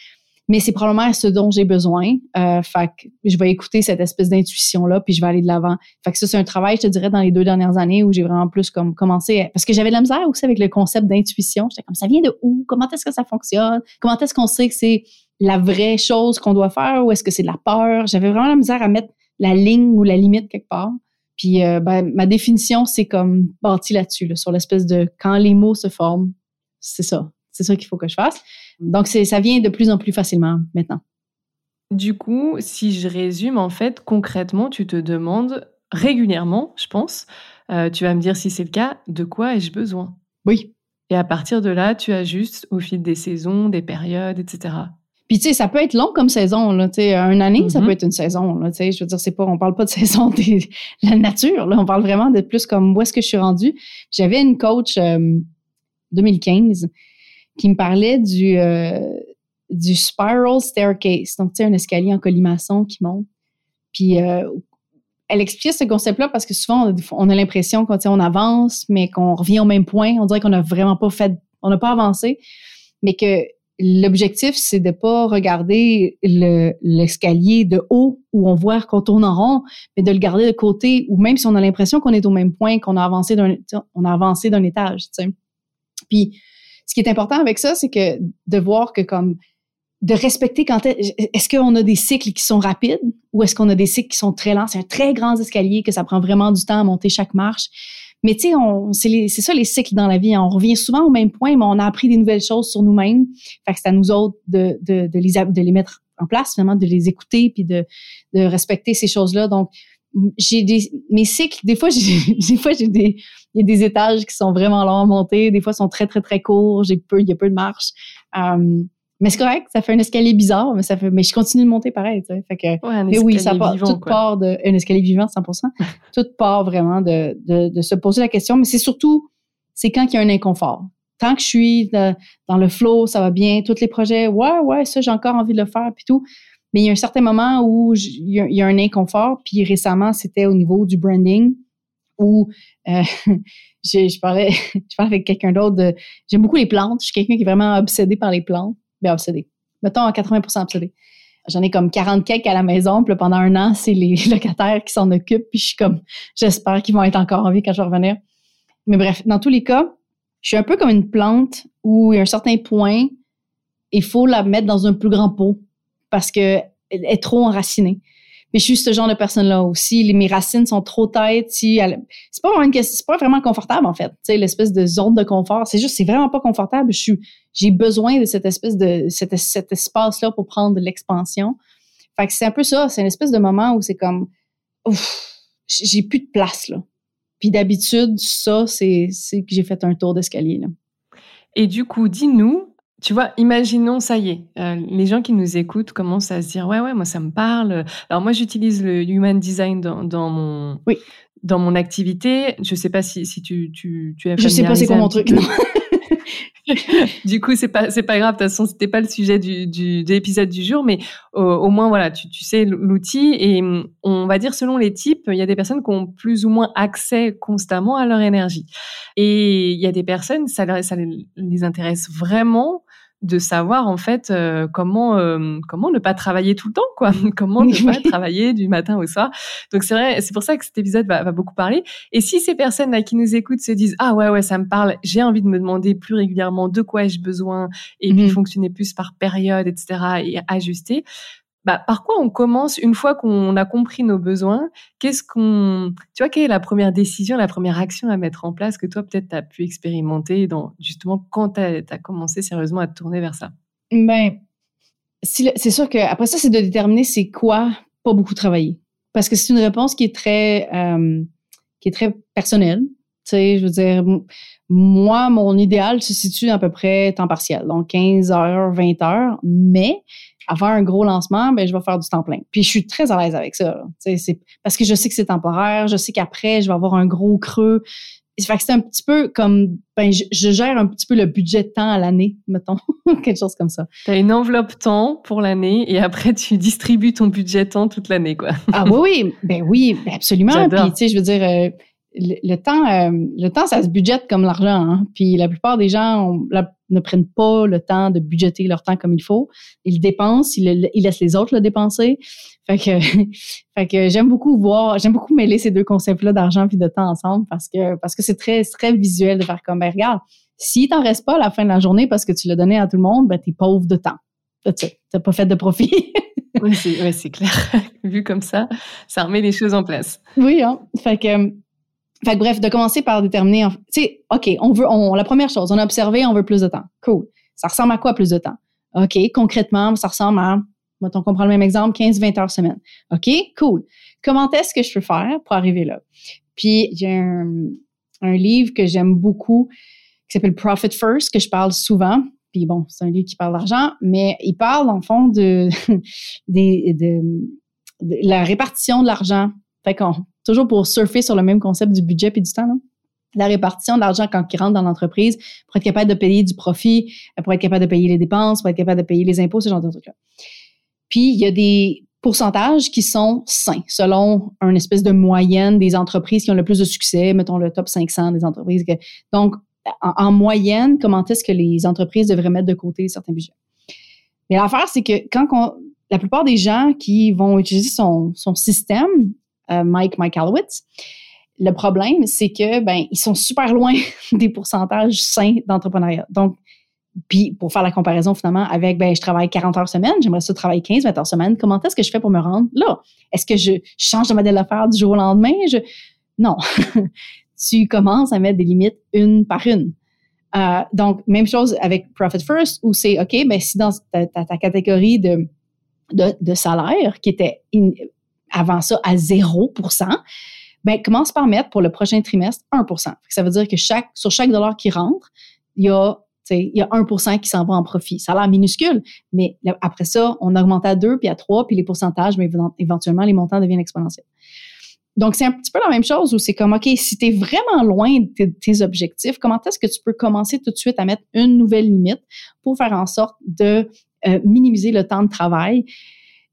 [0.49, 2.15] mais c'est probablement ce dont j'ai besoin.
[2.35, 5.77] Euh, fait que je vais écouter cette espèce d'intuition-là, puis je vais aller de l'avant.
[6.03, 8.11] Fait que ça, c'est un travail, je te dirais, dans les deux dernières années où
[8.11, 11.05] j'ai vraiment plus comme commencé, parce que j'avais de la misère aussi avec le concept
[11.05, 11.67] d'intuition.
[11.69, 12.65] J'étais comme, ça vient de où?
[12.67, 13.81] Comment est-ce que ça fonctionne?
[13.99, 15.03] Comment est-ce qu'on sait que c'est
[15.39, 18.07] la vraie chose qu'on doit faire ou est-ce que c'est de la peur?
[18.07, 20.89] J'avais vraiment la misère à mettre la ligne ou la limite quelque part.
[21.39, 25.53] Puis euh, ben, ma définition, c'est comme bâti là-dessus, là, sur l'espèce de quand les
[25.53, 26.33] mots se forment,
[26.81, 27.31] c'est ça.
[27.51, 28.43] C'est ça qu'il faut que je fasse.
[28.79, 31.01] Donc, ça vient de plus en plus facilement maintenant.
[31.91, 37.25] Du coup, si je résume, en fait, concrètement, tu te demandes régulièrement, je pense,
[37.71, 40.15] euh, tu vas me dire si c'est le cas, de quoi ai-je besoin?
[40.45, 40.75] Oui.
[41.09, 44.75] Et à partir de là, tu ajustes au fil des saisons, des périodes, etc.
[45.29, 46.89] Puis, tu sais, ça peut être long comme saison, là.
[46.89, 47.85] Tu sais, une année, ça mm-hmm.
[47.85, 48.71] peut être une saison, là.
[48.71, 50.59] Tu sais, je veux dire, c'est pas, on parle pas de saison de
[51.03, 51.77] la nature, là.
[51.79, 53.75] On parle vraiment de plus comme où est-ce que je suis rendue.
[54.11, 54.97] J'avais une coach,
[56.11, 56.87] 2015, euh,
[57.59, 58.99] qui me parlait du, euh,
[59.69, 61.35] du spiral staircase.
[61.37, 63.27] Donc, tu sais, un escalier en colimaçon qui monte.
[63.93, 64.49] Puis, euh,
[65.27, 69.59] elle expliquait ce concept-là parce que souvent, on a l'impression qu'on avance, mais qu'on revient
[69.59, 70.15] au même point.
[70.19, 72.39] On dirait qu'on n'a vraiment pas fait, on n'a pas avancé,
[73.03, 73.43] mais que
[73.79, 79.63] l'objectif, c'est de pas regarder l'escalier de haut où on voit qu'on tourne en rond,
[79.95, 82.29] mais de le garder de côté ou même si on a l'impression qu'on est au
[82.29, 83.55] même point, qu'on a avancé d'un,
[83.95, 85.29] on a avancé d'un étage, tu sais.
[86.09, 86.39] Puis,
[86.85, 89.37] ce qui est important avec ça, c'est que de voir que comme
[90.01, 93.01] de respecter quand est-ce qu'on a des cycles qui sont rapides
[93.33, 94.67] ou est-ce qu'on a des cycles qui sont très lents?
[94.67, 97.67] C'est un très grand escalier que ça prend vraiment du temps à monter chaque marche.
[98.23, 98.49] Mais tu
[98.91, 100.35] sais, c'est ça les cycles dans la vie.
[100.35, 103.27] On revient souvent au même point, mais on a appris des nouvelles choses sur nous-mêmes.
[103.65, 106.53] Fait que c'est à nous autres de, de, de, les, de les mettre en place,
[106.53, 107.85] finalement, de les écouter puis de,
[108.33, 109.47] de respecter ces choses-là.
[109.47, 109.69] Donc,
[110.37, 111.59] j'ai des mes cycles.
[111.63, 113.15] Des fois, j'ai des fois j'ai des
[113.53, 115.51] il y a des étages qui sont vraiment longs à monter.
[115.51, 116.83] Des fois, sont très très très courts.
[116.83, 117.91] J'ai peu il y a peu de marche.
[118.35, 118.87] Um,
[119.19, 121.69] mais c'est correct, ça fait un escalier bizarre, mais ça fait, mais je continue de
[121.69, 122.41] monter pareil, tu sais.
[122.47, 125.63] Fait que, mais oui, ça part, tout part de, un escalier vivant, 100%.
[126.13, 129.29] tout part vraiment de, de, de, se poser la question, mais c'est surtout,
[129.73, 130.85] c'est quand il y a un inconfort.
[131.17, 134.85] Tant que je suis dans le flow, ça va bien, tous les projets, ouais, ouais,
[134.85, 136.23] ça, j'ai encore envie de le faire, puis tout.
[136.73, 140.13] Mais il y a un certain moment où il y, a un inconfort, puis récemment,
[140.13, 141.55] c'était au niveau du branding,
[142.19, 142.47] où
[142.87, 143.01] euh,
[143.83, 145.93] je, je, parlais, je parlais avec quelqu'un d'autre
[146.29, 149.13] j'aime beaucoup les plantes, je suis quelqu'un qui est vraiment obsédé par les plantes bien
[149.13, 149.47] obsédée.
[149.81, 150.93] Mettons à 80% obsédée.
[151.47, 154.83] J'en ai comme 40 cakes à la maison, puis pendant un an, c'est les locataires
[154.83, 156.01] qui s'en occupent, puis je suis comme,
[156.35, 158.17] j'espère qu'ils vont être encore en vie quand je vais revenir.
[158.87, 159.85] Mais bref, dans tous les cas,
[160.41, 163.07] je suis un peu comme une plante où, à un certain point,
[163.91, 165.59] il faut la mettre dans un plus grand pot
[166.09, 167.99] parce qu'elle est trop enracinée.
[168.53, 170.03] Mais je suis ce genre de personne-là aussi.
[170.03, 171.51] Les, mes racines sont trop têtes.
[171.51, 171.79] Si
[172.31, 174.09] c'est pas vraiment c'est pas vraiment confortable en fait.
[174.09, 176.91] Tu sais, l'espèce de zone de confort, c'est juste, c'est vraiment pas confortable.
[176.91, 177.19] Je suis,
[177.53, 181.55] j'ai besoin de cette espèce de cet, cet espace-là pour prendre l'expansion.
[182.15, 182.89] Fait que c'est un peu ça.
[182.89, 184.27] C'est une espèce de moment où c'est comme,
[185.67, 186.83] j'ai plus de place là.
[187.39, 190.67] Puis d'habitude, ça, c'est, c'est que j'ai fait un tour d'escalier là.
[191.55, 192.68] Et du coup, dis-nous,
[193.01, 196.49] tu vois, imaginons, ça y est, euh, les gens qui nous écoutent commencent à se
[196.49, 197.85] dire, ouais, ouais, moi, ça me parle.
[198.09, 200.97] Alors, moi, j'utilise le human design dans, dans mon, oui.
[201.43, 202.55] dans mon activité.
[202.61, 205.07] Je sais pas si, si tu, tu, tu es Je sais pas c'est quoi mon
[205.07, 205.41] truc, non.
[207.25, 208.35] du coup, c'est pas c'est pas grave.
[208.35, 210.99] De toute façon, c'était pas le sujet du, du de l'épisode du jour, mais
[211.33, 213.61] au moins voilà, tu, tu sais l'outil et
[214.03, 216.49] on va dire selon les types, il y a des personnes qui ont plus ou
[216.49, 218.65] moins accès constamment à leur énergie
[219.15, 220.95] et il y a des personnes ça, ça
[221.35, 222.83] les intéresse vraiment
[223.21, 227.11] de savoir en fait euh, comment euh, comment ne pas travailler tout le temps quoi.
[227.35, 229.29] Comment ne pas travailler du matin au soir.
[229.73, 231.83] Donc c'est vrai c'est pour ça que cet épisode va, va, beaucoup parler.
[232.11, 234.67] Et si ces personnes là qui nous écoutent se disent ah ouais ouais ça me
[234.67, 238.29] parle j'ai envie de me demander plus régulièrement de quoi ai-je besoin et puis mmh.
[238.29, 241.03] fonctionner plus par période etc et ajuster
[241.65, 244.69] bah, par quoi on commence une fois qu'on a compris nos besoins?
[244.99, 248.53] Qu'est-ce qu'on, tu vois, quelle est la première décision, la première action à mettre en
[248.53, 252.79] place que toi peut-être tu as pu expérimenter dans justement quand tu as, commencé sérieusement
[252.79, 253.51] à te tourner vers ça?
[253.91, 254.39] Ben,
[255.21, 257.71] c'est sûr que après ça c'est de déterminer c'est quoi
[258.03, 258.79] pas beaucoup travailler.
[259.11, 261.23] Parce que c'est une réponse qui est très euh,
[261.81, 262.81] qui est très personnelle.
[263.25, 264.03] Tu sais, je veux dire,
[264.69, 269.39] moi, mon idéal se situe à peu près temps partiel, donc 15 heures, 20 heures,
[269.43, 270.03] mais
[270.49, 272.39] avoir un gros lancement, ben je vais faire du temps plein.
[272.51, 273.83] Puis je suis très à l'aise avec ça.
[273.99, 277.05] C'est parce que je sais que c'est temporaire, je sais qu'après je vais avoir un
[277.05, 277.83] gros creux.
[278.41, 281.63] Fait que c'est un petit peu comme ben je, gère un petit peu le budget
[281.63, 282.77] de temps à l'année, mettons,
[283.23, 283.85] quelque chose comme ça.
[284.05, 288.07] Tu as une enveloppe temps pour l'année et après tu distribues ton budget temps toute
[288.07, 288.51] l'année quoi.
[288.71, 290.69] ah oui oui, ben oui, ben absolument.
[290.69, 291.69] Puis tu sais je veux dire euh,
[292.15, 294.89] le, temps, euh, le temps, ça se budgète comme l'argent.
[294.89, 295.05] Hein.
[295.13, 296.37] Puis la plupart des gens
[296.89, 299.49] ne prennent pas le temps de budgéter leur temps comme il faut.
[299.85, 302.17] Ils dépensent, ils, laissent les autres le dépenser.
[302.65, 302.99] Fait que,
[303.77, 307.09] fait que j'aime beaucoup voir, j'aime beaucoup mêler ces deux concepts-là d'argent puis de temps
[307.09, 310.19] ensemble parce que parce que c'est très très visuel de faire comme ben regarde,
[310.57, 312.77] si t'en reste pas à la fin de la journée parce que tu l'as donné
[312.77, 314.17] à tout le monde, ben t'es pauvre de temps.
[314.63, 316.13] T'as pas fait de profit.
[316.61, 317.71] oui, c'est clair.
[318.03, 318.67] Vu comme ça,
[319.07, 320.21] ça remet les choses en place.
[320.37, 320.79] Oui, hein.
[320.97, 321.53] Fait que
[322.25, 325.49] fait que bref, de commencer par déterminer, tu sais, OK, on veut, on, la première
[325.49, 326.83] chose, on a observé, on veut plus de temps.
[327.01, 327.27] Cool.
[327.55, 328.57] Ça ressemble à quoi plus de temps?
[328.93, 330.61] OK, concrètement, ça ressemble à,
[331.01, 332.79] mettons qu'on le même exemple, 15-20 heures semaine.
[333.11, 333.83] OK, cool.
[334.23, 336.01] Comment est-ce que je peux faire pour arriver là?
[336.55, 337.69] Puis, a un,
[338.21, 339.69] un livre que j'aime beaucoup
[340.29, 342.23] qui s'appelle Profit First, que je parle souvent.
[342.51, 345.69] Puis bon, c'est un livre qui parle d'argent, mais il parle, en fond, de,
[346.47, 347.21] de,
[348.01, 349.51] la répartition de l'argent.
[349.83, 350.13] Fait qu'on,
[350.49, 352.67] toujours pour surfer sur le même concept du budget et du temps,
[353.35, 356.55] la répartition de l'argent quand il rentre dans l'entreprise pour être capable de payer du
[356.55, 359.61] profit, pour être capable de payer les dépenses, pour être capable de payer les impôts,
[359.61, 360.13] ce genre de trucs-là.
[361.07, 365.95] Puis, il y a des pourcentages qui sont sains selon une espèce de moyenne des
[365.95, 368.83] entreprises qui ont le plus de succès, mettons le top 500 des entreprises.
[369.31, 369.55] donc,
[370.01, 373.53] en, moyenne, comment est-ce que les entreprises devraient mettre de côté certains budgets?
[374.49, 375.47] Mais l'affaire, c'est que quand
[376.11, 379.33] la plupart des gens qui vont utiliser son, système,
[379.71, 380.83] euh, Mike Mike Alowitz,
[381.59, 383.93] le problème, c'est que ben ils sont super loin
[384.31, 386.25] des pourcentages sains d'entrepreneuriat.
[386.29, 386.57] Donc,
[387.27, 390.53] puis pour faire la comparaison finalement avec ben je travaille 40 heures semaine, j'aimerais ça
[390.53, 391.57] travailler 15 20 heures semaine.
[391.57, 392.99] Comment est-ce que je fais pour me rendre là?
[393.33, 395.51] Est-ce que je change de modèle d'affaires du jour au lendemain?
[396.37, 396.55] Non.
[397.69, 399.91] tu commences à mettre des limites une par une.
[400.55, 405.19] Euh, donc même chose avec Profit First où c'est ok ben si dans ta, catégorie
[405.19, 405.47] de,
[406.11, 407.61] de, de salaire qui était
[408.51, 410.17] avant ça à 0%,
[410.83, 414.31] ben, commence par mettre pour le prochain trimestre 1% Ça veut dire que chaque, sur
[414.31, 415.29] chaque dollar qui rentre,
[415.75, 416.17] il y a
[416.51, 418.19] il y a 1 qui s'en va en profit.
[418.19, 421.75] Ça a l'air minuscule, mais après ça, on augmente à 2, puis à 3, puis
[421.75, 424.25] les pourcentages, mais éventuellement, les montants deviennent exponentiels.
[425.17, 427.31] Donc, c'est un petit peu la même chose où c'est comme, OK, si tu es
[427.31, 431.05] vraiment loin de tes, objectifs, comment est-ce que tu peux commencer tout de suite à
[431.05, 432.21] mettre une nouvelle limite
[432.63, 433.89] pour faire en sorte de
[434.27, 435.83] euh, minimiser le temps de travail?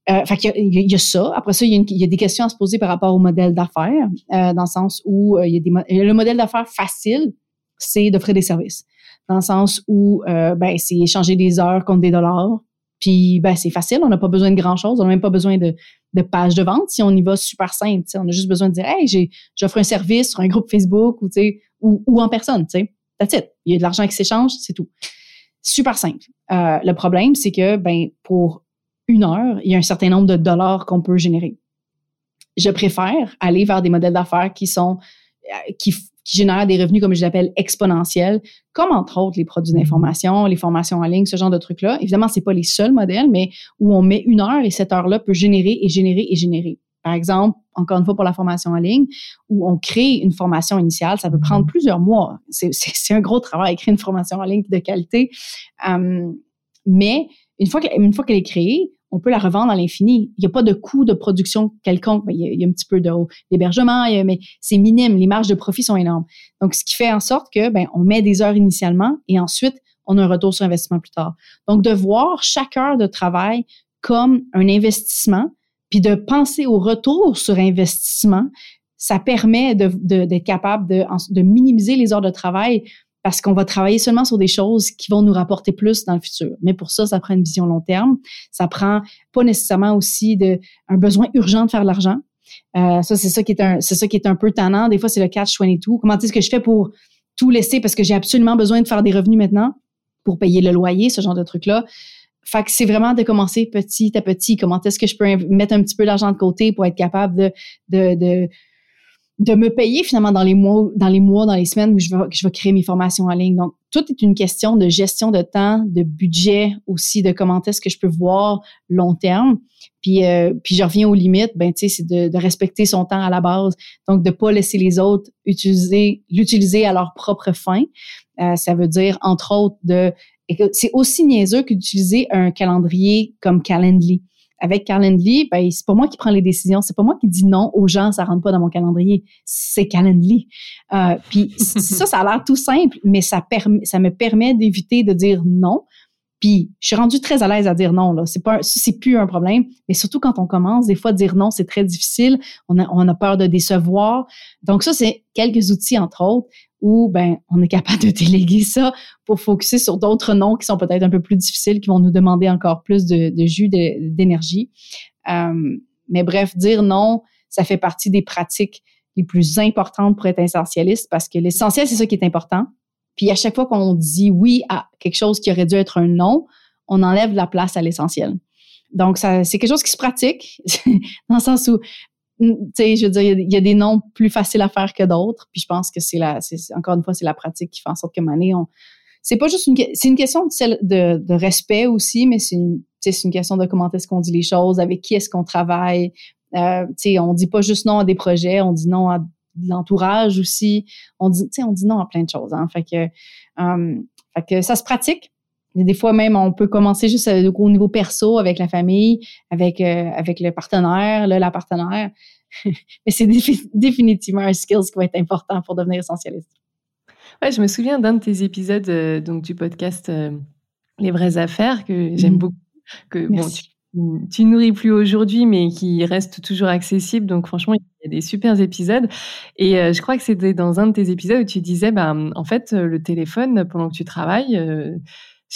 [0.09, 1.33] Euh, fait il, y a, ça.
[1.35, 3.15] Après ça, il y, a il y, a des questions à se poser par rapport
[3.15, 6.37] au modèle d'affaires, euh, dans le sens où euh, il y a des, le modèle
[6.37, 7.33] d'affaires facile,
[7.79, 8.85] c'est d'offrir des services.
[9.29, 12.61] Dans le sens où, euh, ben, c'est échanger des heures contre des dollars.
[13.01, 13.99] Puis, ben, c'est facile.
[14.03, 15.01] On n'a pas besoin de grand-chose.
[15.01, 15.75] On n'a même pas besoin de,
[16.15, 18.05] de page de vente si on y va super simple.
[18.15, 21.29] On a juste besoin de dire, hey, j'offre un service sur un groupe Facebook ou,
[21.81, 22.67] ou, ou en personne.
[22.69, 23.51] sais That's it.
[23.65, 24.89] Il y a de l'argent qui s'échange, c'est tout.
[25.63, 26.25] Super simple.
[26.53, 28.63] Euh, le problème, c'est que, ben, pour
[29.09, 31.59] une heure, il y a un certain nombre de dollars qu'on peut générer.
[32.57, 34.99] Je préfère aller vers des modèles d'affaires qui sont
[35.47, 35.95] euh, qui,
[36.29, 38.43] génèrent des revenus comme je l'appelle exponentiels,
[38.73, 39.79] comme entre autres les produits mm-hmm.
[39.79, 41.99] d'information, les formations en ligne, ce genre de trucs-là.
[42.01, 45.21] Évidemment, c'est pas les seuls modèles, mais où on met une heure et cette heure-là
[45.21, 46.81] peut générer et générer et générer.
[47.05, 49.07] Par exemple, encore une fois pour la formation en ligne,
[49.49, 51.71] où on crée une formation initiale, ça peut prendre mm-hmm.
[51.71, 52.41] plusieurs mois.
[52.51, 55.31] C'est un gros travail, créer une formation en ligne de qualité.
[55.89, 56.33] Euh,
[56.87, 57.29] mais
[57.61, 60.33] une fois qu'elle est créée, on peut la revendre à l'infini.
[60.37, 62.25] Il n'y a pas de coût de production quelconque.
[62.29, 63.01] Il y a, un petit peu
[63.51, 65.17] d'hébergement, mais c'est minime.
[65.17, 66.25] Les marges de profit sont énormes.
[66.61, 69.77] Donc, ce qui fait en sorte que, ben, on met des heures initialement et ensuite,
[70.07, 71.35] on a un retour sur investissement plus tard.
[71.69, 73.65] Donc, de voir chaque heure de travail
[74.01, 75.51] comme un investissement,
[75.91, 78.49] puis de penser au retour sur investissement,
[78.97, 82.85] ça permet d'être capable de minimiser les heures de travail
[83.27, 86.21] parce qu'on va travailler seulement sur des choses qui vont nous rapporter plus dans le
[86.21, 86.51] futur.
[86.63, 88.19] Mais pour ça, ça prend une vision long terme.
[88.53, 89.01] Ça prend
[89.33, 92.19] pas nécessairement aussi de, un besoin urgent de faire de l'argent.
[92.77, 94.89] Euh, ça, c'est ça qui est un, c'est ça qui est un peu tannant.
[94.89, 95.99] Des fois, c'est le catch 22.
[96.01, 96.93] Comment est-ce que je fais pour
[97.35, 99.75] tout laisser parce que j'ai absolument besoin de faire des revenus maintenant
[100.23, 101.85] pour payer le loyer, ce genre de truc-là?
[102.45, 104.57] Fait que c'est vraiment de commencer petit à petit.
[104.57, 107.35] Comment est-ce que je peux mettre un petit peu d'argent de côté pour être capable
[107.35, 107.53] de,
[107.89, 108.49] de, de
[109.39, 112.09] de me payer finalement dans les mois, dans les mois, dans les semaines où je
[112.09, 113.57] vais, je vais créer mes formations en ligne.
[113.57, 117.81] Donc, tout est une question de gestion de temps, de budget aussi, de comment est-ce
[117.81, 119.59] que je peux voir long terme.
[120.01, 123.05] Puis, euh, puis je reviens aux limites, ben tu sais, c'est de, de, respecter son
[123.05, 123.75] temps à la base.
[124.09, 127.83] Donc, de pas laisser les autres utiliser, l'utiliser à leur propre fin.
[128.41, 130.13] Euh, ça veut dire, entre autres, de
[130.73, 134.23] c'est aussi niaiseux que d'utiliser un calendrier comme Calendly
[134.59, 136.81] avec Calendly, ben, c'est pas moi qui prends les décisions.
[136.81, 139.25] C'est pas moi qui dis non aux gens, ça rentre pas dans mon calendrier.
[139.45, 140.49] C'est Calendly.
[140.93, 145.03] Euh, puis ça, ça a l'air tout simple, mais ça, permet, ça me permet d'éviter
[145.03, 145.83] de dire non.
[146.41, 148.13] Puis je suis rendue très à l'aise à dire non.
[148.13, 149.65] Là, c'est pas, c'est plus un problème.
[149.89, 152.39] Mais surtout quand on commence, des fois dire non, c'est très difficile.
[152.69, 154.27] On a, on a peur de décevoir.
[154.63, 156.49] Donc ça, c'est quelques outils entre autres
[156.81, 158.93] où ben on est capable de déléguer ça
[159.25, 162.11] pour focuser sur d'autres noms qui sont peut-être un peu plus difficiles, qui vont nous
[162.11, 164.71] demander encore plus de, de jus d'énergie.
[165.29, 165.77] Euh,
[166.09, 168.83] mais bref, dire non, ça fait partie des pratiques
[169.17, 172.67] les plus importantes pour être essentialiste parce que l'essentiel, c'est ça qui est important.
[173.17, 176.07] Puis à chaque fois qu'on dit oui à quelque chose qui aurait dû être un
[176.07, 176.47] non,
[176.87, 178.37] on enlève la place à l'essentiel.
[178.93, 180.63] Donc, c'est quelque chose qui se pratique,
[181.29, 181.79] dans le sens où
[182.41, 185.49] je veux dire, il y, a des noms plus faciles à faire que d'autres.
[185.53, 187.91] Puis je pense que c'est la, c'est, encore une fois, c'est la pratique qui fait
[187.91, 188.67] en sorte que Mané, on,
[189.23, 192.83] c'est pas juste une, c'est une question de, de, de respect aussi, mais c'est une,
[193.01, 196.13] c'est une question de comment est-ce qu'on dit les choses, avec qui est-ce qu'on travaille.
[196.55, 199.19] Euh, tu on dit pas juste non à des projets, on dit non à
[199.67, 200.87] l'entourage aussi.
[201.19, 202.53] On dit, on dit non à plein de choses.
[202.53, 202.69] Hein.
[202.73, 203.07] Fait que,
[203.61, 204.01] euh,
[204.35, 205.33] fait que ça se pratique.
[205.85, 210.11] Des fois même, on peut commencer juste au niveau perso avec la famille, avec euh,
[210.15, 212.11] avec le partenaire, là, la partenaire.
[212.65, 213.29] Mais c'est
[213.75, 216.51] définitivement un skill qui va être important pour devenir essentialiste.
[217.43, 220.11] Ouais, je me souviens d'un de tes épisodes euh, donc du podcast
[220.99, 222.39] Les vraies affaires que j'aime mmh.
[222.39, 222.57] beaucoup.
[223.11, 223.47] Que bon,
[224.31, 227.27] tu, nourris plus aujourd'hui, mais qui reste toujours accessible.
[227.27, 229.09] Donc franchement, il y a des super épisodes.
[229.57, 232.45] Et je crois que c'était dans un de tes épisodes où tu disais, bah, en
[232.45, 234.57] fait, le téléphone pendant que tu travailles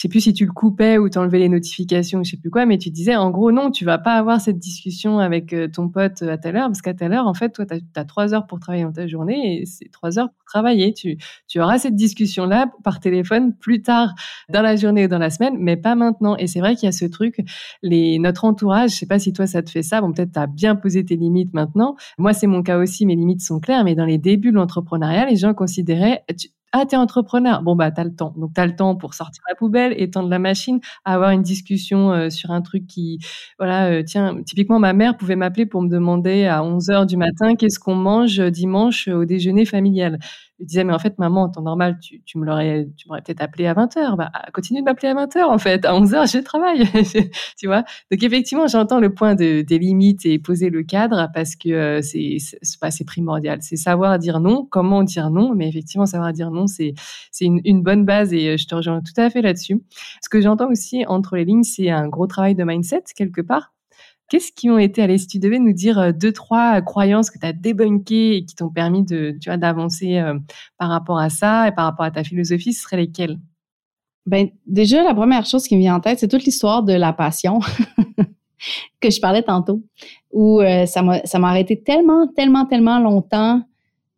[0.00, 2.64] je sais plus si tu le coupais ou t'enlevais les notifications, je sais plus quoi,
[2.64, 5.90] mais tu disais en gros non, tu vas pas avoir cette discussion avec euh, ton
[5.90, 8.46] pote à telle heure parce qu'à telle heure, en fait, toi, tu as, trois heures
[8.46, 10.94] pour travailler dans ta journée et c'est trois heures pour travailler.
[10.94, 14.14] Tu, tu auras cette discussion-là par téléphone plus tard
[14.48, 16.34] dans la journée ou dans la semaine, mais pas maintenant.
[16.38, 17.42] Et c'est vrai qu'il y a ce truc,
[17.82, 20.38] les, notre entourage, je sais pas si toi ça te fait ça, bon peut-être tu
[20.38, 21.94] as bien posé tes limites maintenant.
[22.16, 25.26] Moi, c'est mon cas aussi, mes limites sont claires, mais dans les débuts de l'entrepreneuriat,
[25.26, 26.24] les gens considéraient,
[26.72, 27.62] ah, t'es entrepreneur.
[27.62, 28.32] Bon, bah, t'as le temps.
[28.36, 32.30] Donc, t'as le temps pour sortir la poubelle, étendre la machine, avoir une discussion euh,
[32.30, 33.18] sur un truc qui,
[33.58, 37.16] voilà, euh, tiens, typiquement, ma mère pouvait m'appeler pour me demander à 11 heures du
[37.16, 40.18] matin qu'est-ce qu'on mange dimanche au déjeuner familial.
[40.60, 43.22] Je disais, mais en fait, maman, en temps normal, tu, tu me l'aurais, tu m'aurais
[43.22, 44.16] peut-être appelé à 20 heures.
[44.16, 45.84] Bah, continue de m'appeler à 20 heures, en fait.
[45.84, 46.84] À 11 heures, je travaille.
[47.58, 47.84] tu vois?
[48.10, 52.02] Donc, effectivement, j'entends le point de, des limites et poser le cadre parce que euh,
[52.02, 53.58] c'est, c'est, c'est primordial.
[53.62, 55.54] C'est savoir dire non, comment dire non.
[55.54, 56.94] Mais effectivement, savoir dire non, c'est,
[57.30, 59.82] c'est une, une bonne base et euh, je te rejoins tout à fait là-dessus.
[60.20, 63.72] Ce que j'entends aussi entre les lignes, c'est un gros travail de mindset quelque part
[64.30, 67.38] Qu'est-ce qui ont été, allez, si tu devais nous dire euh, deux, trois croyances que
[67.38, 70.38] tu as débunkées et qui t'ont permis de, tu vois, d'avancer euh,
[70.78, 73.40] par rapport à ça et par rapport à ta philosophie, ce seraient lesquelles?
[74.26, 77.12] Ben, déjà, la première chose qui me vient en tête, c'est toute l'histoire de la
[77.12, 77.58] passion
[79.00, 79.82] que je parlais tantôt,
[80.30, 83.64] où euh, ça m'a, ça m'a arrêté tellement, tellement, tellement longtemps